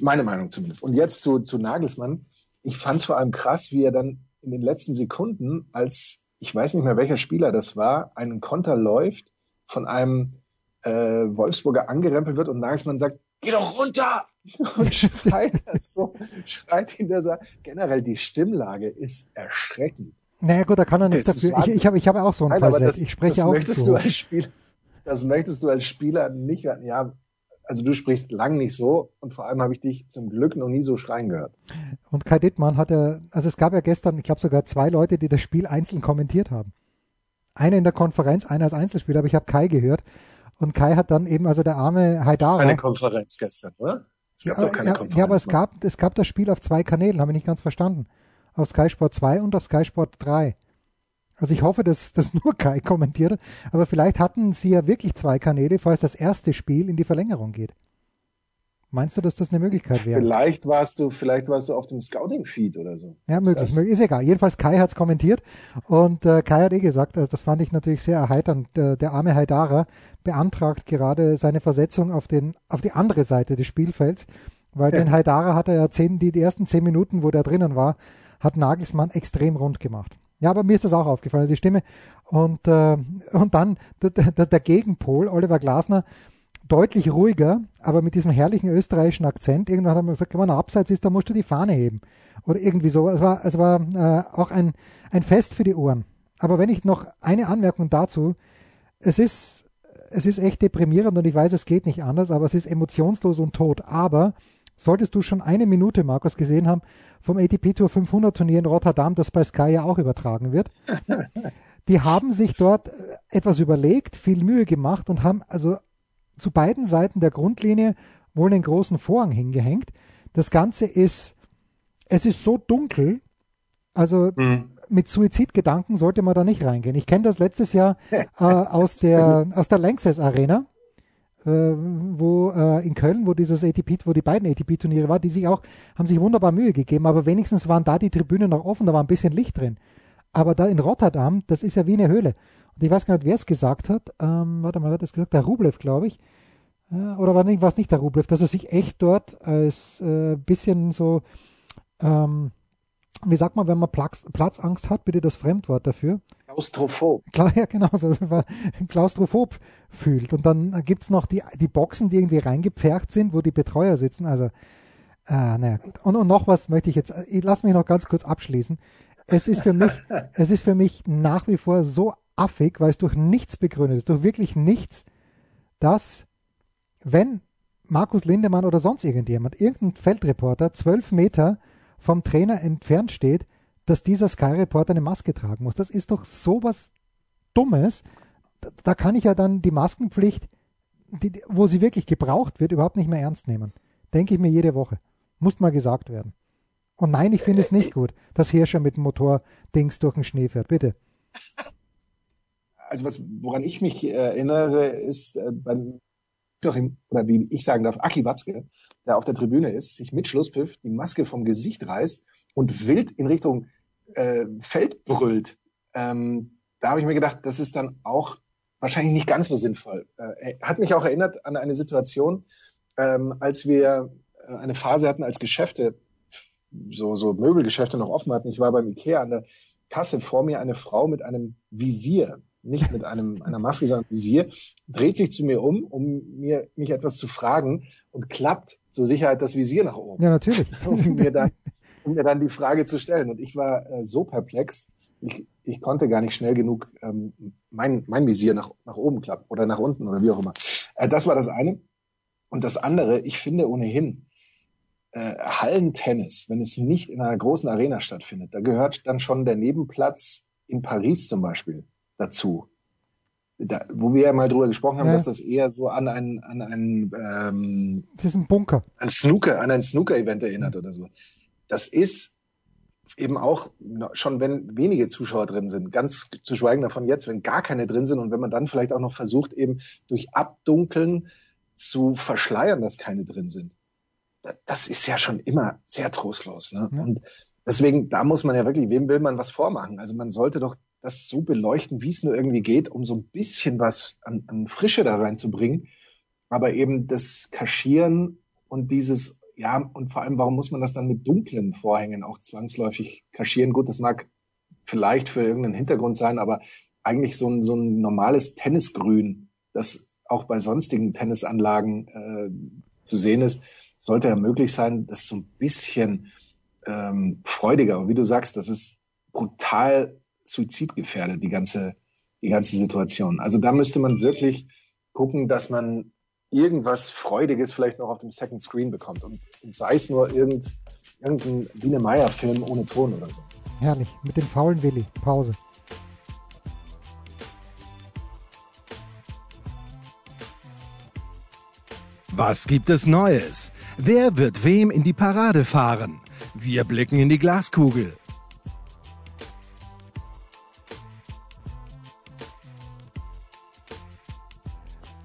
[0.00, 0.82] Meine Meinung zumindest.
[0.82, 2.26] Und jetzt zu, zu Nagelsmann.
[2.62, 6.54] Ich fand es vor allem krass, wie er dann in den letzten Sekunden, als ich
[6.54, 9.32] weiß nicht mehr welcher Spieler das war, einen Konter läuft,
[9.66, 10.42] von einem
[10.82, 14.26] äh, Wolfsburger angerempelt wird und Nagelsmann sagt, geh doch runter!
[14.76, 17.34] Und schreit das so, schreit ihn da so.
[17.64, 20.14] Generell die Stimmlage ist erschreckend.
[20.40, 21.58] Naja gut, da kann er nichts dafür.
[21.66, 22.94] Ich, ich habe ich hab auch so ein Fall.
[22.96, 23.90] Ich spreche das auch möchtest zu.
[23.90, 24.48] du als Spieler,
[25.04, 26.62] Das möchtest du als Spieler nicht.
[26.62, 27.12] Ja,
[27.66, 30.68] also du sprichst lang nicht so und vor allem habe ich dich zum Glück noch
[30.68, 31.52] nie so schreien gehört.
[32.10, 35.18] Und Kai Dittmann hat ja, also es gab ja gestern, ich glaube sogar zwei Leute,
[35.18, 36.72] die das Spiel einzeln kommentiert haben.
[37.54, 40.04] Einer in der Konferenz, einer als Einzelspieler, aber ich habe Kai gehört.
[40.58, 42.58] Und Kai hat dann eben, also der arme Haidara.
[42.58, 44.06] Eine Konferenz gestern, oder?
[44.36, 45.18] Es gab ja, doch keine ja, Konferenz.
[45.18, 47.60] Ja, aber es gab, es gab das Spiel auf zwei Kanälen, habe ich nicht ganz
[47.60, 48.06] verstanden.
[48.54, 50.54] Auf Sky Sport 2 und auf Sky Sport 3.
[51.36, 53.38] Also ich hoffe, dass das nur Kai kommentiert,
[53.72, 57.52] aber vielleicht hatten sie ja wirklich zwei Kanäle, falls das erste Spiel in die Verlängerung
[57.52, 57.74] geht.
[58.90, 60.20] Meinst du, dass das eine Möglichkeit wäre?
[60.20, 63.16] Vielleicht warst du, vielleicht warst du auf dem Scouting-Feed oder so.
[63.28, 63.94] Ja, möglich, möglich.
[63.94, 64.22] Ist egal.
[64.22, 65.42] Jedenfalls Kai hat es kommentiert
[65.88, 68.68] und äh, Kai hat eh gesagt, also das fand ich natürlich sehr erheiternd.
[68.78, 69.86] Äh, der arme Haidara
[70.22, 74.24] beantragt gerade seine Versetzung auf den, auf die andere Seite des Spielfelds,
[74.72, 75.00] weil ja.
[75.00, 77.96] den Haidara hat er ja zehn, die, die ersten zehn Minuten, wo der drinnen war,
[78.38, 80.16] hat Nagelsmann extrem rund gemacht.
[80.38, 81.82] Ja, aber mir ist das auch aufgefallen, also die Stimme.
[82.24, 82.96] Und, äh,
[83.32, 86.04] und dann der, der, der Gegenpol, Oliver Glasner,
[86.68, 89.70] deutlich ruhiger, aber mit diesem herrlichen österreichischen Akzent.
[89.70, 92.00] Irgendwann hat er gesagt, wenn man abseits ist, dann musst du die Fahne heben.
[92.44, 93.08] Oder irgendwie so.
[93.08, 94.72] Es war, es war äh, auch ein,
[95.10, 96.04] ein Fest für die Ohren.
[96.38, 98.34] Aber wenn ich noch eine Anmerkung dazu,
[98.98, 99.64] es ist,
[100.10, 103.38] es ist echt deprimierend und ich weiß, es geht nicht anders, aber es ist emotionslos
[103.38, 103.82] und tot.
[103.86, 104.34] Aber
[104.76, 106.82] solltest du schon eine Minute, Markus, gesehen haben
[107.20, 110.70] vom ATP Tour 500 Turnier in Rotterdam, das bei Sky ja auch übertragen wird.
[111.88, 112.90] Die haben sich dort
[113.30, 115.78] etwas überlegt, viel Mühe gemacht und haben also
[116.36, 117.94] zu beiden Seiten der Grundlinie
[118.34, 119.90] wohl einen großen Vorhang hingehängt.
[120.32, 121.36] Das Ganze ist,
[122.08, 123.20] es ist so dunkel,
[123.94, 124.72] also mhm.
[124.88, 126.96] mit Suizidgedanken sollte man da nicht reingehen.
[126.96, 130.75] Ich kenne das letztes Jahr äh, aus der, aus der Lanxess Arena äh,
[131.50, 135.62] wo äh, in Köln, wo dieses ATP, wo die beiden ATP-Turniere waren, die sich auch,
[135.96, 139.02] haben sich wunderbar Mühe gegeben, aber wenigstens waren da die Tribünen noch offen, da war
[139.02, 139.76] ein bisschen Licht drin.
[140.32, 142.34] Aber da in Rotterdam, das ist ja wie eine Höhle.
[142.74, 144.12] Und ich weiß gar nicht, wer es gesagt hat.
[144.20, 145.32] Ähm, warte mal, wer hat das gesagt?
[145.32, 146.18] Der Rublev, glaube ich.
[146.90, 150.36] Äh, oder war nicht, es nicht der Rublev, dass er sich echt dort als äh,
[150.36, 151.22] bisschen so
[152.00, 152.50] ähm,
[153.24, 156.20] wie sagt man, wenn man Platz, Platzangst hat, bitte das Fremdwort dafür.
[156.46, 157.24] Klaustrophob.
[157.32, 158.14] Klar, ja, genau, also
[158.88, 160.32] Klaustrophob fühlt.
[160.32, 163.96] Und dann gibt es noch die, die Boxen, die irgendwie reingepfercht sind, wo die Betreuer
[163.96, 164.26] sitzen.
[164.26, 164.46] Also,
[165.28, 165.78] äh, naja.
[166.02, 168.78] Und, und noch was möchte ich jetzt, ich lass mich noch ganz kurz abschließen.
[169.26, 169.92] Es ist für mich,
[170.34, 174.08] es ist für mich nach wie vor so affig, weil es durch nichts begründet ist,
[174.08, 175.04] durch wirklich nichts,
[175.78, 176.26] dass,
[177.02, 177.40] wenn
[177.88, 181.58] Markus Lindemann oder sonst irgendjemand, irgendein Feldreporter, zwölf Meter
[181.98, 183.46] vom Trainer entfernt steht,
[183.84, 185.74] dass dieser Sky Reporter eine Maske tragen muss.
[185.74, 186.90] Das ist doch sowas
[187.54, 188.02] Dummes.
[188.60, 190.48] Da, da kann ich ja dann die Maskenpflicht,
[191.22, 193.72] die, wo sie wirklich gebraucht wird, überhaupt nicht mehr ernst nehmen.
[194.12, 194.98] Denke ich mir jede Woche.
[195.38, 196.32] Muss mal gesagt werden.
[196.96, 200.48] Und nein, ich finde es nicht gut, dass Hirscher mit dem Motor-Dings durch den Schnee
[200.48, 200.68] fährt.
[200.68, 200.96] Bitte.
[202.76, 206.00] Also was, woran ich mich erinnere, ist äh, beim
[207.10, 208.64] oder wie ich sagen darf, Aki Watzke,
[209.06, 212.22] der auf der Tribüne ist, sich mit Schlusspfiff die Maske vom Gesicht reißt
[212.54, 213.66] und wild in Richtung
[214.14, 215.58] äh, Feld brüllt.
[215.94, 218.38] Ähm, da habe ich mir gedacht, das ist dann auch
[218.80, 220.06] wahrscheinlich nicht ganz so sinnvoll.
[220.16, 222.44] Äh, hat mich auch erinnert an eine Situation,
[222.98, 224.12] ähm, als wir
[224.46, 225.94] äh, eine Phase hatten, als Geschäfte,
[226.90, 228.48] so, so Möbelgeschäfte noch offen hatten.
[228.48, 229.44] Ich war beim Ikea an der
[229.88, 234.50] Kasse vor mir eine Frau mit einem Visier nicht mit einem, einer Maske, sondern Visier,
[234.88, 239.42] dreht sich zu mir um, um mir, mich etwas zu fragen und klappt zur Sicherheit
[239.42, 240.22] das Visier nach oben.
[240.22, 240.66] Ja, natürlich.
[240.86, 241.52] um, mir dann,
[242.04, 243.30] um mir dann die Frage zu stellen.
[243.30, 244.86] Und ich war äh, so perplex,
[245.20, 247.32] ich, ich konnte gar nicht schnell genug ähm,
[247.70, 250.52] mein, mein Visier nach, nach oben klappen oder nach unten oder wie auch immer.
[250.96, 251.80] Äh, das war das eine.
[252.48, 254.26] Und das andere, ich finde ohnehin,
[255.12, 259.56] äh, Hallentennis, wenn es nicht in einer großen Arena stattfindet, da gehört dann schon der
[259.56, 261.84] Nebenplatz in Paris zum Beispiel
[262.18, 262.68] dazu.
[263.58, 265.14] Da, wo wir ja mal drüber gesprochen haben, ja.
[265.14, 268.84] dass das eher so an ein, an ein, ähm, das ist ein Bunker.
[268.98, 270.80] Ein Snooker, an ein Snooker-Event erinnert mhm.
[270.80, 271.08] oder so.
[271.68, 272.36] Das ist
[273.16, 273.70] eben auch
[274.12, 278.04] schon, wenn wenige Zuschauer drin sind, ganz zu schweigen davon jetzt, wenn gar keine drin
[278.04, 281.28] sind und wenn man dann vielleicht auch noch versucht, eben durch Abdunkeln
[281.76, 283.74] zu verschleiern, dass keine drin sind.
[284.64, 286.72] Das ist ja schon immer sehr trostlos.
[286.72, 286.88] Ne?
[286.92, 287.02] Ja.
[287.02, 287.20] Und
[287.66, 289.98] deswegen, da muss man ja wirklich, wem will man was vormachen?
[289.98, 293.24] Also man sollte doch das so beleuchten, wie es nur irgendwie geht, um so ein
[293.24, 295.88] bisschen was an, an Frische da reinzubringen.
[296.48, 301.08] Aber eben das Kaschieren und dieses, ja, und vor allem, warum muss man das dann
[301.08, 303.72] mit dunklen Vorhängen auch zwangsläufig kaschieren?
[303.72, 304.28] Gut, das mag
[304.82, 306.60] vielleicht für irgendeinen Hintergrund sein, aber
[307.02, 313.42] eigentlich so ein, so ein normales Tennisgrün, das auch bei sonstigen Tennisanlagen äh, zu sehen
[313.42, 313.62] ist,
[313.98, 316.32] sollte ja möglich sein, das so ein bisschen
[316.86, 317.98] ähm, freudiger.
[317.98, 318.96] Und wie du sagst, das ist
[319.32, 321.96] brutal suizidgefährdet, die ganze,
[322.42, 323.40] die ganze Situation.
[323.40, 324.66] Also da müsste man wirklich
[325.12, 326.12] gucken, dass man
[326.50, 329.24] irgendwas Freudiges vielleicht noch auf dem Second Screen bekommt.
[329.24, 330.74] Und, und sei es nur irgend,
[331.20, 333.42] irgendein Biene Meier-Film ohne Ton oder so.
[333.80, 335.04] Herrlich, mit dem faulen Willi.
[335.22, 335.52] Pause.
[342.32, 343.72] Was gibt es Neues?
[343.96, 346.20] Wer wird wem in die Parade fahren?
[346.54, 348.16] Wir blicken in die Glaskugel.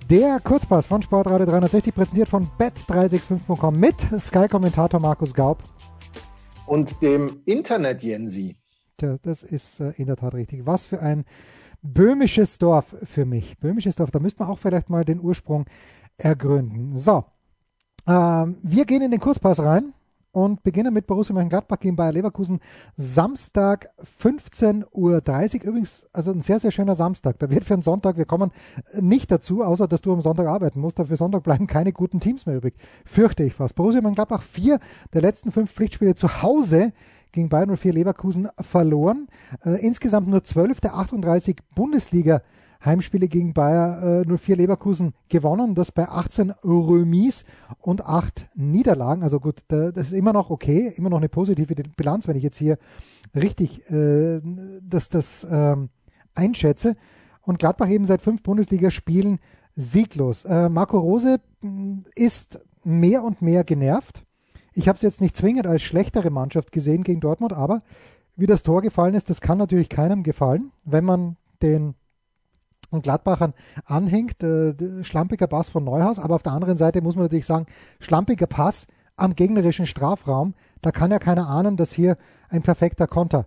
[0.09, 5.63] Der Kurzpass von Sportradio 360 präsentiert von bet365.com mit Sky-Kommentator Markus Gaub.
[6.65, 8.57] Und dem Internet Jensi.
[8.99, 10.65] Ja, das ist äh, in der Tat richtig.
[10.65, 11.23] Was für ein
[11.81, 13.57] böhmisches Dorf für mich.
[13.59, 15.65] Böhmisches Dorf, da müsste man auch vielleicht mal den Ursprung
[16.17, 16.97] ergründen.
[16.97, 17.23] So,
[18.07, 19.93] ähm, wir gehen in den Kurzpass rein
[20.31, 22.59] und beginnen mit Borussia Mönchengladbach gegen Bayer Leverkusen.
[22.95, 23.89] Samstag
[24.21, 25.67] 15.30 Uhr.
[25.67, 27.39] Übrigens, also ein sehr, sehr schöner Samstag.
[27.39, 28.51] Da wird für einen Sonntag, wir kommen
[28.99, 30.99] nicht dazu, außer dass du am Sonntag arbeiten musst.
[30.99, 32.75] Aber für Sonntag bleiben keine guten Teams mehr übrig.
[33.05, 33.75] Fürchte ich fast.
[33.75, 34.79] Borussia Mönchengladbach vier
[35.13, 36.93] der letzten fünf Pflichtspiele zu Hause
[37.31, 39.27] gegen Bayern 04 Leverkusen verloren.
[39.63, 42.41] Äh, insgesamt nur 12 der 38 Bundesliga
[42.83, 47.45] Heimspiele gegen Bayer äh, 04 Leverkusen gewonnen, das bei 18 Remis
[47.79, 49.23] und 8 Niederlagen.
[49.23, 52.43] Also gut, da, das ist immer noch okay, immer noch eine positive Bilanz, wenn ich
[52.43, 52.77] jetzt hier
[53.35, 54.41] richtig äh,
[54.83, 55.89] das, das ähm,
[56.33, 56.95] einschätze.
[57.41, 59.39] Und Gladbach eben seit fünf Bundesligaspielen
[59.75, 60.45] sieglos.
[60.45, 64.23] Äh, Marco Rose mm, ist mehr und mehr genervt.
[64.73, 67.83] Ich habe es jetzt nicht zwingend als schlechtere Mannschaft gesehen gegen Dortmund, aber
[68.35, 71.95] wie das Tor gefallen ist, das kann natürlich keinem gefallen, wenn man den
[72.99, 73.53] Gladbachern
[73.85, 74.43] anhängt.
[74.43, 77.67] Äh, schlampiger Pass von Neuhaus, aber auf der anderen Seite muss man natürlich sagen,
[77.99, 80.53] schlampiger Pass am gegnerischen Strafraum.
[80.81, 82.17] Da kann ja keiner ahnen, dass hier
[82.49, 83.45] ein perfekter Konter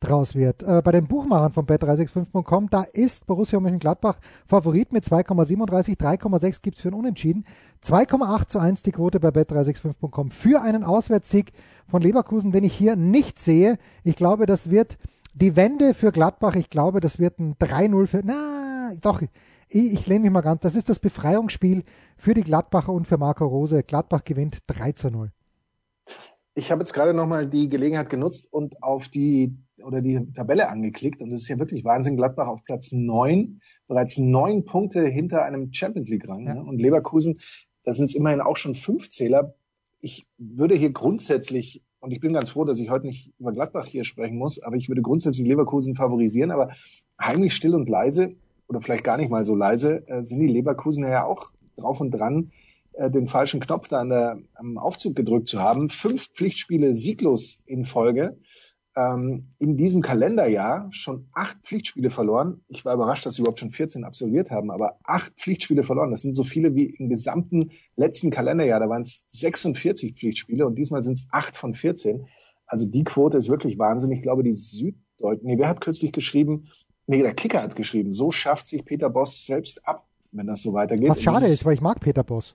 [0.00, 0.62] draus wird.
[0.62, 6.76] Äh, bei den Buchmachern von bet365.com, da ist Borussia Mönchengladbach Favorit mit 2,37, 3,6 gibt
[6.76, 7.44] es für ein Unentschieden.
[7.82, 11.52] 2,8 zu 1 die Quote bei bet365.com für einen Auswärtssieg
[11.88, 13.78] von Leverkusen, den ich hier nicht sehe.
[14.04, 14.98] Ich glaube, das wird
[15.34, 16.54] die Wende für Gladbach.
[16.56, 18.67] Ich glaube, das wird ein 3-0 für, na,
[19.00, 19.22] doch,
[19.68, 21.84] ich, ich lehne mich mal ganz, das ist das Befreiungsspiel
[22.16, 23.82] für die Gladbacher und für Marco Rose.
[23.82, 25.30] Gladbach gewinnt 3 zu 0.
[26.54, 31.22] Ich habe jetzt gerade nochmal die Gelegenheit genutzt und auf die oder die Tabelle angeklickt
[31.22, 32.16] und es ist ja wirklich Wahnsinn.
[32.16, 36.46] Gladbach auf Platz neun, bereits neun Punkte hinter einem Champions League Rang.
[36.46, 36.54] Ja.
[36.54, 36.64] Ne?
[36.64, 37.38] Und Leverkusen,
[37.84, 39.54] da sind es immerhin auch schon fünf Zähler.
[40.00, 43.86] Ich würde hier grundsätzlich, und ich bin ganz froh, dass ich heute nicht über Gladbach
[43.86, 46.72] hier sprechen muss, aber ich würde grundsätzlich Leverkusen favorisieren, aber
[47.20, 48.34] heimlich still und leise
[48.68, 52.10] oder vielleicht gar nicht mal so leise, äh, sind die Leverkusen ja auch drauf und
[52.10, 52.52] dran,
[52.92, 55.88] äh, den falschen Knopf da an der, am Aufzug gedrückt zu haben.
[55.88, 58.38] Fünf Pflichtspiele sieglos in Folge.
[58.96, 62.62] Ähm, in diesem Kalenderjahr schon acht Pflichtspiele verloren.
[62.66, 66.10] Ich war überrascht, dass sie überhaupt schon 14 absolviert haben, aber acht Pflichtspiele verloren.
[66.10, 68.80] Das sind so viele wie im gesamten letzten Kalenderjahr.
[68.80, 72.26] Da waren es 46 Pflichtspiele und diesmal sind es acht von 14.
[72.66, 74.10] Also die Quote ist wirklich Wahnsinn.
[74.10, 76.68] Ich glaube, die Süddeutschen, nee, wer hat kürzlich geschrieben,
[77.08, 80.72] nee, der Kicker hat geschrieben, so schafft sich Peter Boss selbst ab, wenn das so
[80.74, 81.08] weitergeht.
[81.08, 82.54] Was schade ist, weil ich mag Peter Boss.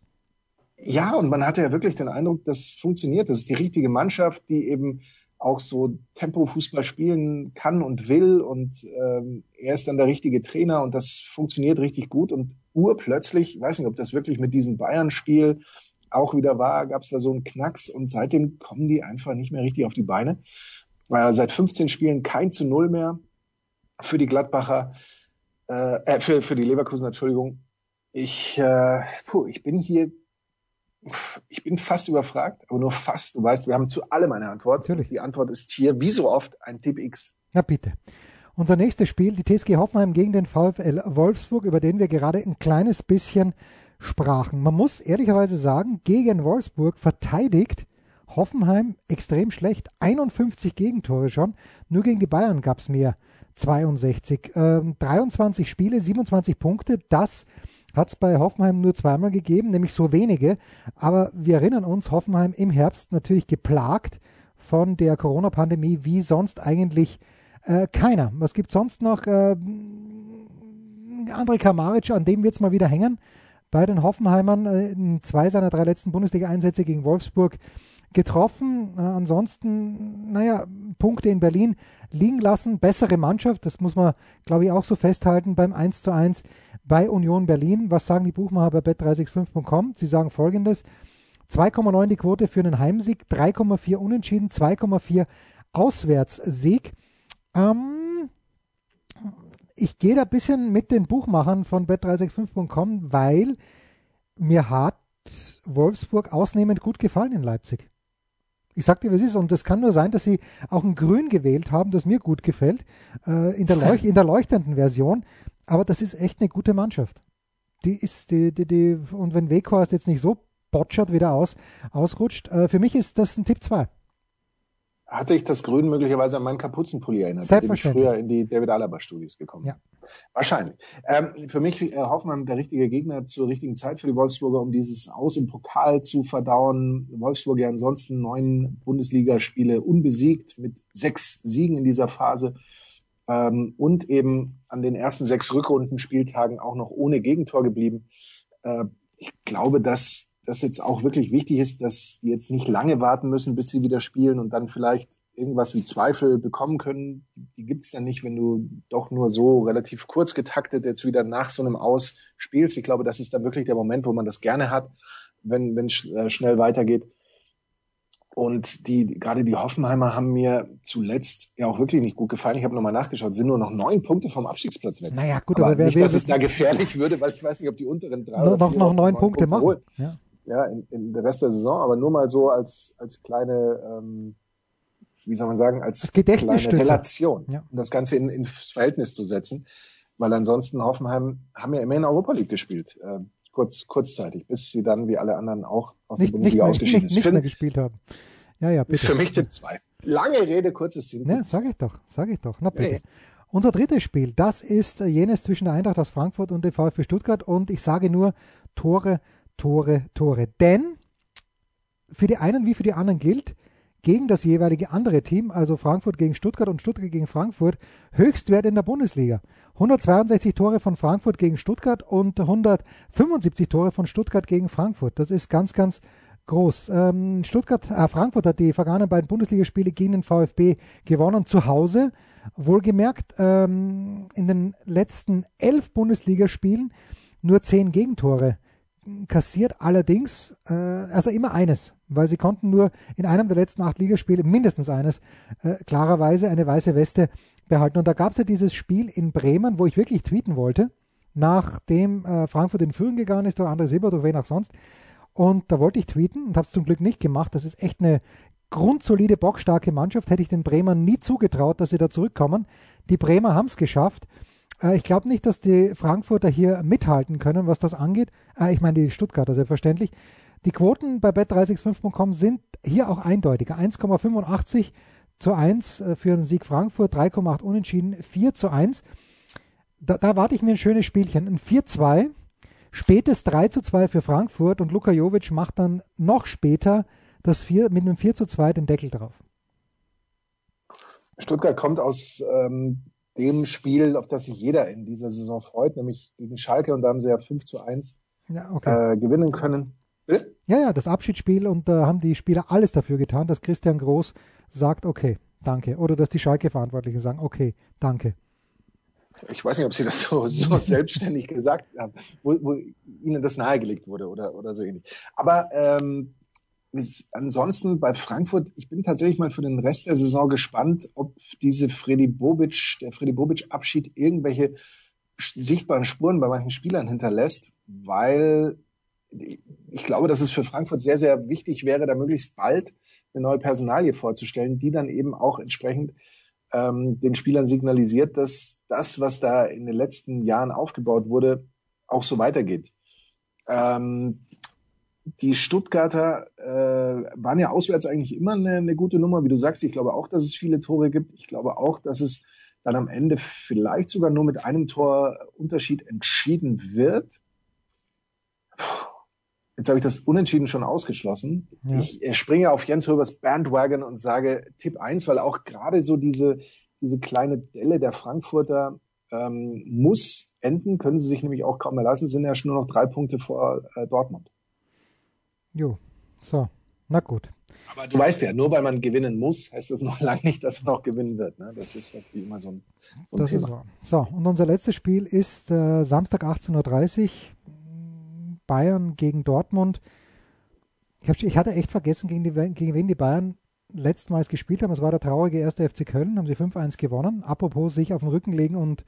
[0.78, 3.30] Ja, und man hatte ja wirklich den Eindruck, das funktioniert.
[3.30, 5.02] Das ist die richtige Mannschaft, die eben
[5.40, 8.42] auch so Tempo-Fußball spielen kann und will.
[8.42, 12.32] Und ähm, er ist dann der richtige Trainer und das funktioniert richtig gut.
[12.32, 15.60] Und urplötzlich, ich weiß nicht, ob das wirklich mit diesem Bayern-Spiel
[16.10, 19.52] auch wieder war, gab es da so einen Knacks und seitdem kommen die einfach nicht
[19.52, 20.38] mehr richtig auf die Beine.
[21.10, 23.20] Weil seit 15 Spielen kein zu Null mehr
[24.02, 24.94] für die Gladbacher,
[25.68, 27.60] äh, äh für, für die Leverkusen, Entschuldigung.
[28.12, 30.12] Ich, äh, puh, ich bin hier
[31.50, 33.36] ich bin fast überfragt, aber nur fast.
[33.36, 34.82] Du weißt, wir haben zu allem eine Antwort.
[34.82, 35.08] Natürlich.
[35.08, 37.34] Die Antwort ist hier, wie so oft, ein Tipp X.
[37.52, 37.94] Na bitte.
[38.56, 42.60] Unser nächstes Spiel, die TSG Hoffenheim gegen den VfL Wolfsburg, über den wir gerade ein
[42.60, 43.54] kleines bisschen
[44.00, 44.62] sprachen.
[44.62, 47.88] Man muss ehrlicherweise sagen, gegen Wolfsburg verteidigt
[48.28, 49.90] Hoffenheim extrem schlecht.
[50.00, 51.56] 51 Gegentore schon.
[51.90, 53.16] Nur gegen die Bayern gab es mehr.
[53.56, 54.52] 62.
[54.56, 57.00] Ähm, 23 Spiele, 27 Punkte.
[57.10, 57.46] Das
[57.96, 60.58] hat es bei Hoffenheim nur zweimal gegeben, nämlich so wenige.
[60.96, 64.20] Aber wir erinnern uns, Hoffenheim im Herbst natürlich geplagt
[64.58, 67.20] von der Corona-Pandemie wie sonst eigentlich
[67.64, 68.32] äh, keiner.
[68.36, 69.26] Was gibt sonst noch?
[69.28, 69.56] Äh,
[71.32, 73.20] André Kamaric, an dem wird es mal wieder hängen.
[73.72, 77.58] Bei den Hoffenheimern äh, in zwei seiner drei letzten Bundesliga-Einsätze gegen Wolfsburg
[78.14, 78.94] getroffen.
[78.98, 80.66] Äh, ansonsten, naja,
[81.00, 81.76] Punkte in Berlin
[82.12, 82.80] liegen lassen.
[82.80, 84.14] Bessere Mannschaft, das muss man,
[84.46, 86.44] glaube ich, auch so festhalten beim 1 zu 1
[86.86, 87.92] bei Union Berlin.
[87.92, 89.94] Was sagen die Buchmacher bei bet365.com?
[89.96, 90.84] Sie sagen folgendes.
[91.52, 95.28] 2,9 die Quote für einen Heimsieg, 3,4 Unentschieden, 2,4
[95.72, 96.94] Auswärtssieg.
[97.54, 98.30] Ähm,
[99.76, 103.58] ich gehe da ein bisschen mit den Buchmachern von bet365.com, weil
[104.38, 104.98] mir hat
[105.66, 107.90] Wolfsburg ausnehmend gut gefallen in Leipzig.
[108.76, 109.36] Ich sag dir, was ist.
[109.36, 112.44] Und es kann nur sein, dass sie auch ein Grün gewählt haben, das mir gut
[112.44, 112.86] gefällt,
[113.28, 115.26] äh, in, der Leuch in der leuchtenden Version.
[115.66, 117.22] Aber das ist echt eine gute Mannschaft.
[117.86, 120.38] Die ist, die, die, die, und wenn Weghorst jetzt nicht so
[120.72, 121.56] botschert wieder aus,
[121.92, 123.88] ausrutscht, äh, für mich ist das ein Tipp 2
[125.14, 128.48] hatte ich das Grün möglicherweise an meinen Kapuzenpulli erinnert, mit dem ich früher in die
[128.48, 129.78] David Alaba Studios gekommen ja.
[130.34, 130.76] Wahrscheinlich.
[131.08, 134.72] Ähm, für mich äh, Hoffmann der richtige Gegner zur richtigen Zeit für die Wolfsburger, um
[134.72, 137.08] dieses Aus im Pokal zu verdauen.
[137.16, 142.56] Wolfsburg ja ansonsten neun Bundesligaspiele unbesiegt mit sechs Siegen in dieser Phase
[143.28, 148.10] ähm, und eben an den ersten sechs Rückrundenspieltagen auch noch ohne Gegentor geblieben.
[148.64, 148.86] Äh,
[149.18, 153.30] ich glaube, dass das jetzt auch wirklich wichtig ist, dass die jetzt nicht lange warten
[153.30, 157.26] müssen, bis sie wieder spielen und dann vielleicht irgendwas wie Zweifel bekommen können.
[157.58, 161.50] Die gibt's dann nicht, wenn du doch nur so relativ kurz getaktet jetzt wieder nach
[161.50, 162.78] so einem Aus spielst.
[162.78, 164.92] Ich glaube, das ist dann wirklich der Moment, wo man das gerne hat,
[165.44, 167.06] wenn wenn äh, schnell weitergeht.
[168.36, 172.58] Und die, gerade die Hoffenheimer haben mir zuletzt ja auch wirklich nicht gut gefallen.
[172.58, 175.14] Ich habe nochmal nachgeschaut, sind nur noch neun Punkte vom Abstiegsplatz weg.
[175.14, 177.70] Naja, gut, aber, aber wer, nicht, dass es da gefährlich würde, weil ich weiß nicht,
[177.70, 179.84] ob die unteren drei noch, noch, noch neun Punkte, Punkte machen.
[179.98, 180.14] Ja,
[180.46, 184.36] ja in, in der Rest der Saison, aber nur mal so als, als kleine, ähm,
[185.26, 187.64] wie soll man sagen, als kleine Relation, ja.
[187.72, 189.66] um das Ganze in, ins Verhältnis zu setzen.
[190.18, 192.98] Weil ansonsten Hoffenheim haben ja immer in Europa League gespielt.
[193.02, 193.20] Äh,
[193.52, 197.04] kurz, kurzzeitig, bis sie dann wie alle anderen auch aus nicht, der Bundesliga nicht, ausgeschieden
[197.04, 197.26] nicht, ist.
[197.26, 197.96] Nicht mehr gespielt haben.
[198.60, 199.06] Ja, ja, bitte.
[199.06, 199.80] Für mich Tipp 2.
[200.04, 201.24] Lange Rede, kurzes Sinn.
[201.24, 202.58] Ne, sag ich doch, sag ich doch.
[202.62, 202.84] Na bitte.
[202.84, 203.02] Hey.
[203.50, 207.44] Unser drittes Spiel, das ist jenes zwischen der Eintracht aus Frankfurt und dem VfB Stuttgart
[207.44, 208.34] und ich sage nur
[208.74, 209.22] Tore,
[209.58, 210.48] Tore, Tore.
[210.60, 210.98] Denn
[212.12, 213.56] für die einen wie für die anderen gilt,
[214.04, 217.78] gegen das jeweilige andere Team, also Frankfurt gegen Stuttgart und Stuttgart gegen Frankfurt,
[218.12, 219.42] Höchstwert in der Bundesliga.
[219.76, 225.18] 162 Tore von Frankfurt gegen Stuttgart und 175 Tore von Stuttgart gegen Frankfurt.
[225.18, 226.02] Das ist ganz, ganz
[226.48, 226.90] groß.
[226.90, 232.12] Ähm, Stuttgart, äh, Frankfurt hat die vergangenen beiden Bundesligaspiele gegen den VfB gewonnen, zu Hause.
[232.58, 236.92] Wohlgemerkt, ähm, in den letzten elf Bundesligaspielen
[237.42, 238.58] nur zehn Gegentore
[239.28, 244.00] kassiert, allerdings, äh, also immer eines, weil sie konnten nur in einem der letzten acht
[244.00, 245.20] Ligaspiele, mindestens eines,
[245.62, 247.30] äh, klarerweise eine weiße Weste
[247.68, 247.98] behalten.
[247.98, 250.92] Und da gab es ja dieses Spiel in Bremen, wo ich wirklich tweeten wollte,
[251.34, 254.72] nachdem äh, Frankfurt in Führung gegangen ist, durch andere Silber, durch wen auch sonst.
[255.34, 257.56] Und da wollte ich tweeten und habe es zum Glück nicht gemacht.
[257.56, 258.22] Das ist echt eine
[258.70, 260.30] grundsolide, bockstarke Mannschaft.
[260.30, 262.68] Hätte ich den Bremern nie zugetraut, dass sie da zurückkommen.
[263.10, 264.28] Die Bremer haben es geschafft.
[264.82, 268.30] Äh, ich glaube nicht, dass die Frankfurter hier mithalten können, was das angeht.
[268.60, 270.12] Äh, ich meine, die Stuttgarter selbstverständlich.
[270.66, 273.78] Die Quoten bei bet365.com sind hier auch eindeutiger.
[273.78, 274.92] 1,85
[275.40, 279.04] zu 1 äh, für einen Sieg Frankfurt, 3,8 unentschieden, 4 zu 1.
[280.00, 281.48] Da, da warte ich mir ein schönes Spielchen.
[281.48, 282.30] Ein 4-2,
[282.92, 287.06] spätes 3 zu 2 für Frankfurt und Luka Jovic macht dann noch später
[287.42, 289.34] das 4, mit einem 4 zu 2 den Deckel drauf.
[291.38, 293.04] Stuttgart kommt aus ähm,
[293.38, 297.10] dem Spiel, auf das sich jeder in dieser Saison freut, nämlich gegen Schalke und da
[297.10, 298.18] haben sie ja 5 zu 1
[298.50, 299.14] ja, okay.
[299.14, 299.94] äh, gewinnen können.
[300.26, 300.56] Bitte?
[300.68, 303.98] Ja, ja, das Abschiedsspiel und da äh, haben die Spieler alles dafür getan, dass Christian
[303.98, 304.34] Groß
[304.70, 305.98] sagt, okay, danke.
[305.98, 308.36] Oder dass die Schalke-Verantwortlichen sagen, okay, danke.
[309.50, 312.74] Ich weiß nicht, ob sie das so, so selbstständig gesagt haben, wo, wo
[313.22, 315.04] ihnen das nahegelegt wurde oder, oder so ähnlich.
[315.36, 316.36] Aber ähm,
[317.32, 321.90] ansonsten bei Frankfurt, ich bin tatsächlich mal für den Rest der Saison gespannt, ob diese
[321.90, 324.76] Freddy Bobic, der Freddy Bobic Abschied irgendwelche
[325.40, 328.78] sichtbaren Spuren bei manchen Spielern hinterlässt, weil
[329.90, 332.94] ich glaube, dass es für Frankfurt sehr, sehr wichtig wäre, da möglichst bald
[333.34, 336.14] eine neue Personalie vorzustellen, die dann eben auch entsprechend
[336.72, 341.66] ähm, den Spielern signalisiert, dass das, was da in den letzten Jahren aufgebaut wurde,
[342.08, 342.92] auch so weitergeht.
[343.68, 344.46] Ähm,
[345.26, 349.84] die Stuttgarter äh, waren ja auswärts eigentlich immer eine, eine gute Nummer, wie du sagst.
[349.84, 351.34] Ich glaube auch, dass es viele Tore gibt.
[351.34, 352.46] Ich glaube auch, dass es
[352.84, 357.40] dann am Ende vielleicht sogar nur mit einem Tor Unterschied entschieden wird.
[359.78, 361.68] Jetzt habe ich das Unentschieden schon ausgeschlossen.
[361.84, 362.00] Ja.
[362.00, 366.60] Ich springe auf Jens Höbers Bandwagon und sage Tipp 1, weil auch gerade so diese,
[367.02, 369.00] diese kleine Delle der Frankfurter
[369.32, 372.82] ähm, muss enden, können sie sich nämlich auch kaum mehr lassen, sind ja schon nur
[372.82, 374.53] noch drei Punkte vor äh, Dortmund.
[375.74, 375.98] Jo,
[376.40, 376.70] so,
[377.08, 377.52] na gut.
[377.92, 380.84] Aber du weißt ja, nur weil man gewinnen muss, heißt das noch lange nicht, dass
[380.84, 381.60] man auch gewinnen wird.
[381.60, 381.72] Ne?
[381.76, 382.84] Das ist natürlich immer so ein,
[383.28, 383.64] so ein das Thema.
[383.64, 383.86] Ist wahr.
[384.02, 387.30] So, und unser letztes Spiel ist äh, Samstag 18.30 Uhr.
[388.66, 390.02] Bayern gegen Dortmund.
[391.22, 393.58] Ich, hab, ich hatte echt vergessen, gegen, die, gegen wen die Bayern
[393.94, 394.92] letztmals gespielt haben.
[394.92, 397.44] Es war der traurige erste FC Köln, haben sie 5-1 gewonnen.
[397.44, 399.04] Apropos sich auf den Rücken legen und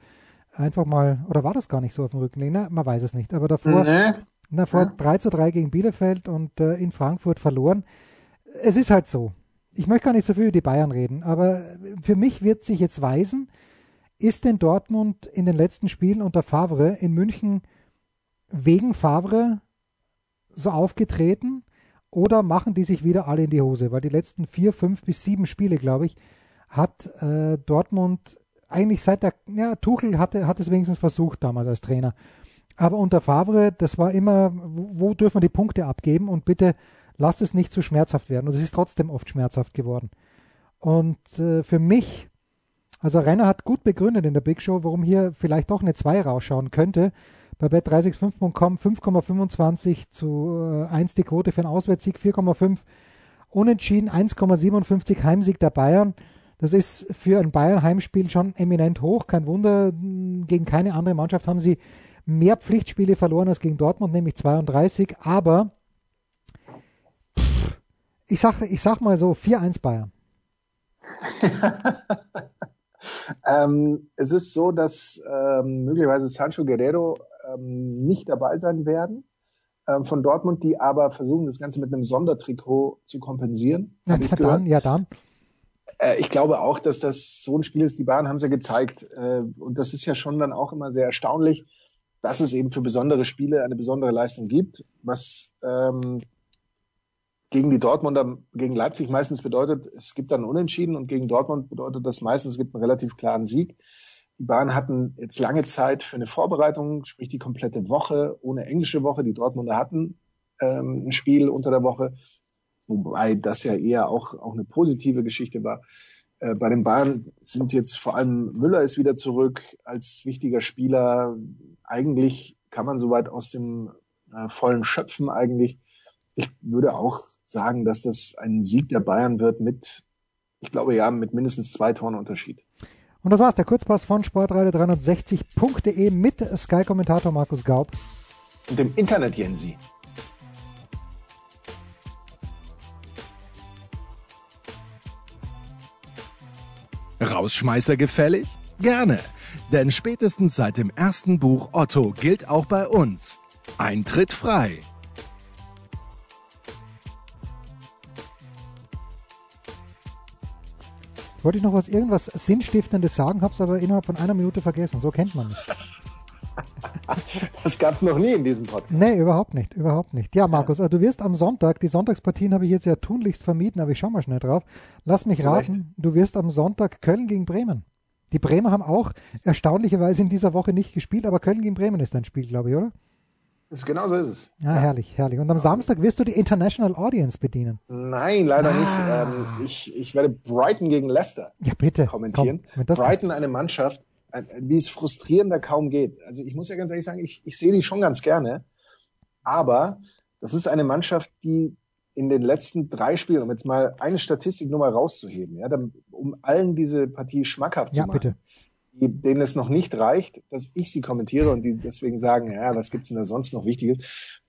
[0.52, 2.52] einfach mal, oder war das gar nicht so auf den Rücken legen?
[2.52, 3.34] Na, man weiß es nicht.
[3.34, 3.84] Aber davor,
[4.50, 4.58] nee.
[4.58, 4.92] davor ja.
[4.96, 7.84] 3 zu 3 gegen Bielefeld und äh, in Frankfurt verloren
[8.62, 9.32] es ist halt so.
[9.74, 11.62] Ich möchte gar nicht so viel über die Bayern reden, aber
[12.02, 13.48] für mich wird sich jetzt weisen,
[14.18, 17.62] ist denn Dortmund in den letzten Spielen unter Favre in München
[18.50, 19.60] wegen Favre
[20.48, 21.64] so aufgetreten
[22.10, 23.92] oder machen die sich wieder alle in die Hose?
[23.92, 26.16] Weil die letzten vier, fünf bis sieben Spiele, glaube ich,
[26.68, 31.80] hat äh, Dortmund eigentlich seit der, ja, Tuchel hatte, hat es wenigstens versucht damals als
[31.82, 32.14] Trainer.
[32.76, 36.74] Aber unter Favre, das war immer, wo, dürfen wir die Punkte abgeben und bitte
[37.16, 38.48] lasst es nicht zu schmerzhaft werden.
[38.48, 40.10] Und es ist trotzdem oft schmerzhaft geworden.
[40.78, 42.28] Und äh, für mich,
[43.00, 46.22] also Renner hat gut begründet in der Big Show, warum hier vielleicht doch eine 2
[46.22, 47.12] rausschauen könnte.
[47.58, 52.78] Bei bet365.com 5,25 zu äh, 1 die Quote für einen Auswärtssieg, 4,5
[53.48, 56.14] Unentschieden, 1,57 Heimsieg der Bayern.
[56.58, 59.26] Das ist für ein Bayern-Heimspiel schon eminent hoch.
[59.26, 61.78] Kein Wunder, gegen keine andere Mannschaft haben sie
[62.26, 65.16] mehr Pflichtspiele verloren als gegen Dortmund, nämlich 32.
[65.20, 65.70] Aber
[68.28, 70.12] Ich sag, ich sag mal so 4-1 Bayern.
[73.46, 77.16] ähm, es ist so, dass ähm, möglicherweise Sancho Guerrero
[77.54, 79.22] ähm, nicht dabei sein werden
[79.86, 83.96] ähm, von Dortmund, die aber versuchen, das Ganze mit einem Sondertrikot zu kompensieren.
[84.06, 85.06] Ja, dann, ja dann.
[85.98, 87.98] Äh, ich glaube auch, dass das so ein Spiel ist.
[87.98, 89.06] Die Bayern haben es ja gezeigt.
[89.16, 91.64] Äh, und das ist ja schon dann auch immer sehr erstaunlich,
[92.20, 96.20] dass es eben für besondere Spiele eine besondere Leistung gibt, was ähm,
[97.50, 102.04] gegen die Dortmunder, gegen Leipzig meistens bedeutet, es gibt dann Unentschieden und gegen Dortmund bedeutet
[102.04, 103.76] das meistens, es gibt einen relativ klaren Sieg.
[104.38, 109.02] Die Bayern hatten jetzt lange Zeit für eine Vorbereitung, sprich die komplette Woche, ohne englische
[109.02, 109.24] Woche.
[109.24, 110.18] Die Dortmunder hatten
[110.60, 112.12] ähm, ein Spiel unter der Woche,
[112.86, 115.80] wobei das ja eher auch, auch eine positive Geschichte war.
[116.40, 121.36] Äh, bei den Bayern sind jetzt vor allem Müller ist wieder zurück als wichtiger Spieler.
[121.84, 123.90] Eigentlich kann man soweit aus dem
[124.34, 125.78] äh, vollen schöpfen eigentlich.
[126.34, 130.02] Ich würde auch sagen, dass das ein Sieg der Bayern wird mit,
[130.60, 132.64] ich glaube ja, mit mindestens zwei Toren Unterschied.
[133.22, 137.90] Und das war's, der Kurzpass von sportreide360.de mit Sky-Kommentator Markus Gaub.
[138.68, 139.76] Und dem Internet Jensi.
[147.36, 148.48] Rausschmeißer gefällig?
[148.80, 149.20] Gerne,
[149.70, 153.40] denn spätestens seit dem ersten Buch Otto gilt auch bei uns.
[153.76, 154.80] Eintritt frei.
[161.42, 164.98] wollte ich noch was irgendwas Sinnstiftendes sagen, habe es aber innerhalb von einer Minute vergessen.
[164.98, 165.56] So kennt man mich.
[167.62, 168.92] Das gab es noch nie in diesem Podcast.
[168.92, 170.34] Nee, überhaupt nicht, überhaupt nicht.
[170.36, 173.80] Ja, Markus, also du wirst am Sonntag, die Sonntagspartien habe ich jetzt ja tunlichst vermieden,
[173.80, 174.64] aber ich schau mal schnell drauf.
[175.04, 175.68] Lass mich Zurecht.
[175.70, 177.84] raten, du wirst am Sonntag Köln gegen Bremen.
[178.32, 179.12] Die Bremer haben auch
[179.44, 182.76] erstaunlicherweise in dieser Woche nicht gespielt, aber Köln gegen Bremen ist ein Spiel, glaube ich,
[182.76, 182.92] oder?
[183.68, 184.52] Ist genau so ist es.
[184.58, 185.40] Ja, ja, herrlich, herrlich.
[185.40, 187.80] Und am Samstag wirst du die International Audience bedienen.
[187.88, 189.24] Nein, leider ah.
[189.26, 189.38] nicht.
[189.58, 192.62] Ähm, ich, ich werde Brighton gegen Leicester ja, bitte, kommentieren.
[192.74, 194.02] Komm, Brighton, eine Mannschaft,
[194.60, 196.20] wie es frustrierender kaum geht.
[196.26, 198.64] Also ich muss ja ganz ehrlich sagen, ich, ich sehe die schon ganz gerne.
[199.42, 200.00] Aber
[200.40, 201.76] das ist eine Mannschaft, die
[202.14, 205.68] in den letzten drei Spielen, um jetzt mal eine Statistik nur mal rauszuheben, ja,
[206.10, 208.20] um allen diese Partie schmackhaft zu ja, machen.
[208.20, 208.36] Bitte
[209.00, 212.74] die, denen es noch nicht reicht, dass ich sie kommentiere und die deswegen sagen, ja,
[212.74, 213.98] was gibt's denn da sonst noch Wichtiges?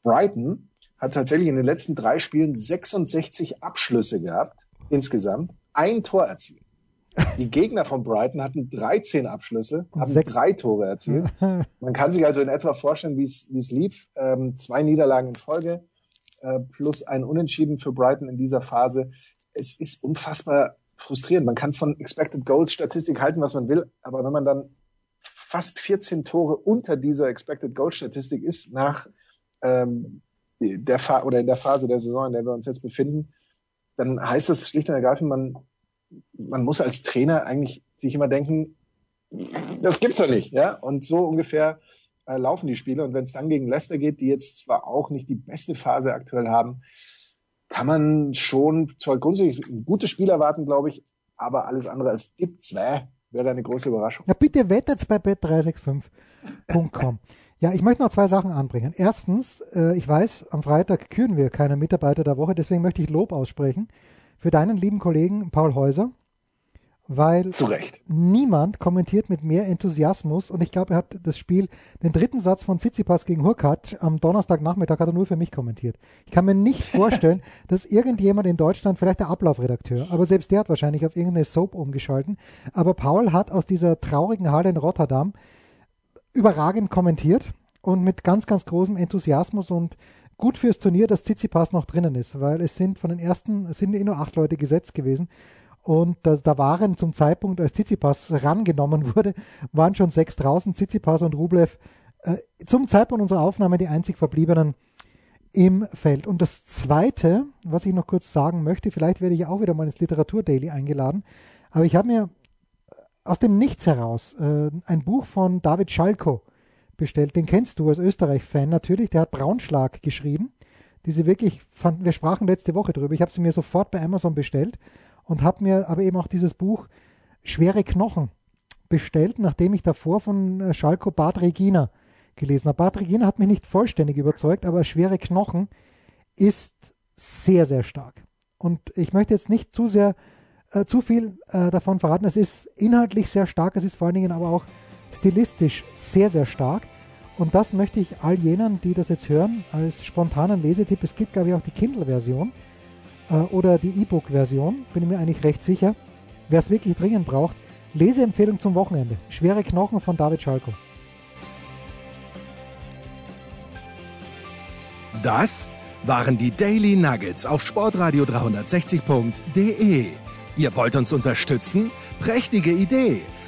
[0.04, 6.64] Brighton hat tatsächlich in den letzten drei Spielen 66 Abschlüsse gehabt, insgesamt, ein Tor erzielt.
[7.38, 10.34] Die Gegner von Brighton hatten 13 Abschlüsse, haben Sechs.
[10.34, 11.26] drei Tore erzielt.
[11.80, 14.10] Man kann sich also in etwa vorstellen, wie es lief.
[14.16, 15.84] Ähm, zwei Niederlagen in Folge
[16.42, 19.12] äh, plus ein Unentschieden für Brighton in dieser Phase.
[19.54, 21.46] Es ist unfassbar frustrierend.
[21.46, 24.76] Man kann von Expected Goals Statistik halten, was man will, aber wenn man dann
[25.20, 29.08] fast 14 Tore unter dieser Expected Goals Statistik ist nach
[29.62, 30.22] ähm,
[30.60, 33.34] der Fa oder in der Phase der Saison, in der wir uns jetzt befinden,
[33.96, 35.56] dann heißt das schlicht und ergreifend, man,
[36.34, 38.76] man muss als Trainer eigentlich sich immer denken,
[39.82, 40.74] das gibt's doch nicht, ja.
[40.74, 41.80] Und so ungefähr
[42.26, 43.04] äh, laufen die Spiele.
[43.04, 46.14] Und wenn es dann gegen Leicester geht, die jetzt zwar auch nicht die beste Phase
[46.14, 46.82] aktuell haben,
[47.70, 51.04] kann man schon zwar grundsätzlich ein gutes Spiel erwarten, glaube ich,
[51.36, 54.26] aber alles andere als Dip 2 wäre eine große Überraschung.
[54.28, 57.20] Ja, bitte wettet bei bet365.com.
[57.60, 58.94] ja, ich möchte noch zwei Sachen anbringen.
[58.96, 63.10] Erstens, äh, ich weiß, am Freitag küren wir keine Mitarbeiter der Woche, deswegen möchte ich
[63.10, 63.90] Lob aussprechen
[64.38, 66.12] für deinen lieben Kollegen Paul Häuser,
[67.08, 67.52] weil
[68.08, 71.70] niemand kommentiert mit mehr Enthusiasmus und ich glaube, er hat das Spiel,
[72.04, 75.98] den dritten Satz von Tsitsipas gegen Hurkacz am Donnerstagnachmittag hat er nur für mich kommentiert.
[76.26, 80.60] Ich kann mir nicht vorstellen, dass irgendjemand in Deutschland, vielleicht der Ablaufredakteur, aber selbst der
[80.60, 82.38] hat wahrscheinlich auf irgendeine Soap umgeschalten,
[82.74, 85.34] aber Paul hat aus dieser traurigen Halle in Rotterdam
[86.34, 89.96] überragend kommentiert und mit ganz, ganz großem Enthusiasmus und
[90.38, 93.80] gut fürs Turnier, dass Tsitsipas noch drinnen ist, weil es sind von den ersten, es
[93.80, 95.30] sind eh nur acht Leute gesetzt gewesen
[95.88, 99.34] und das, da waren zum Zeitpunkt, als Tsitsipas rangenommen wurde,
[99.72, 101.78] waren schon sechs draußen, Tsitsipas und Rublev
[102.24, 104.76] äh, zum Zeitpunkt unserer Aufnahme die einzig verbliebenen
[105.54, 106.28] im Feld.
[106.28, 109.86] Und das Zweite, was ich noch kurz sagen möchte, vielleicht werde ich auch wieder mal
[109.86, 111.24] ins Literatur-Daily eingeladen,
[111.72, 112.30] aber ich habe mir
[113.24, 116.44] aus dem Nichts heraus äh, ein Buch von David Schalko
[116.98, 117.36] bestellt.
[117.36, 119.10] Den kennst du als Österreich-Fan natürlich.
[119.10, 120.52] Der hat Braunschlag geschrieben.
[121.06, 123.14] Diese wirklich, fand, wir sprachen letzte Woche drüber.
[123.14, 124.78] Ich habe sie mir sofort bei Amazon bestellt
[125.26, 126.88] und habe mir aber eben auch dieses Buch
[127.44, 128.30] Schwere Knochen
[128.90, 131.92] bestellt, nachdem ich davor von äh, Schalko Bad Regina
[132.36, 132.78] gelesen habe.
[132.78, 135.70] Bad Regina hat mich nicht vollständig überzeugt, aber Schwere Knochen
[136.36, 138.24] ist sehr, sehr stark.
[138.58, 140.16] Und ich möchte jetzt nicht zu sehr,
[140.72, 142.26] äh, zu viel äh, davon verraten.
[142.26, 144.66] Es ist inhaltlich sehr stark, es ist vor allen Dingen aber auch
[145.12, 146.84] stilistisch sehr, sehr stark.
[147.38, 151.34] Und das möchte ich all jenen, die das jetzt hören, als spontanen Lesetipp, es gibt
[151.34, 152.52] glaube ich auch die Kindle-Version,
[153.30, 155.96] äh, oder die E-Book-Version, bin ich mir eigentlich recht sicher.
[156.50, 157.56] Wer es wirklich dringend braucht,
[157.94, 159.18] Leseempfehlung zum Wochenende.
[159.30, 160.74] Schwere Knochen von David Schalko.
[165.24, 165.70] Das
[166.04, 170.08] waren die Daily Nuggets auf sportradio 360.de.
[170.56, 171.92] Ihr wollt uns unterstützen?
[172.20, 173.22] Prächtige Idee!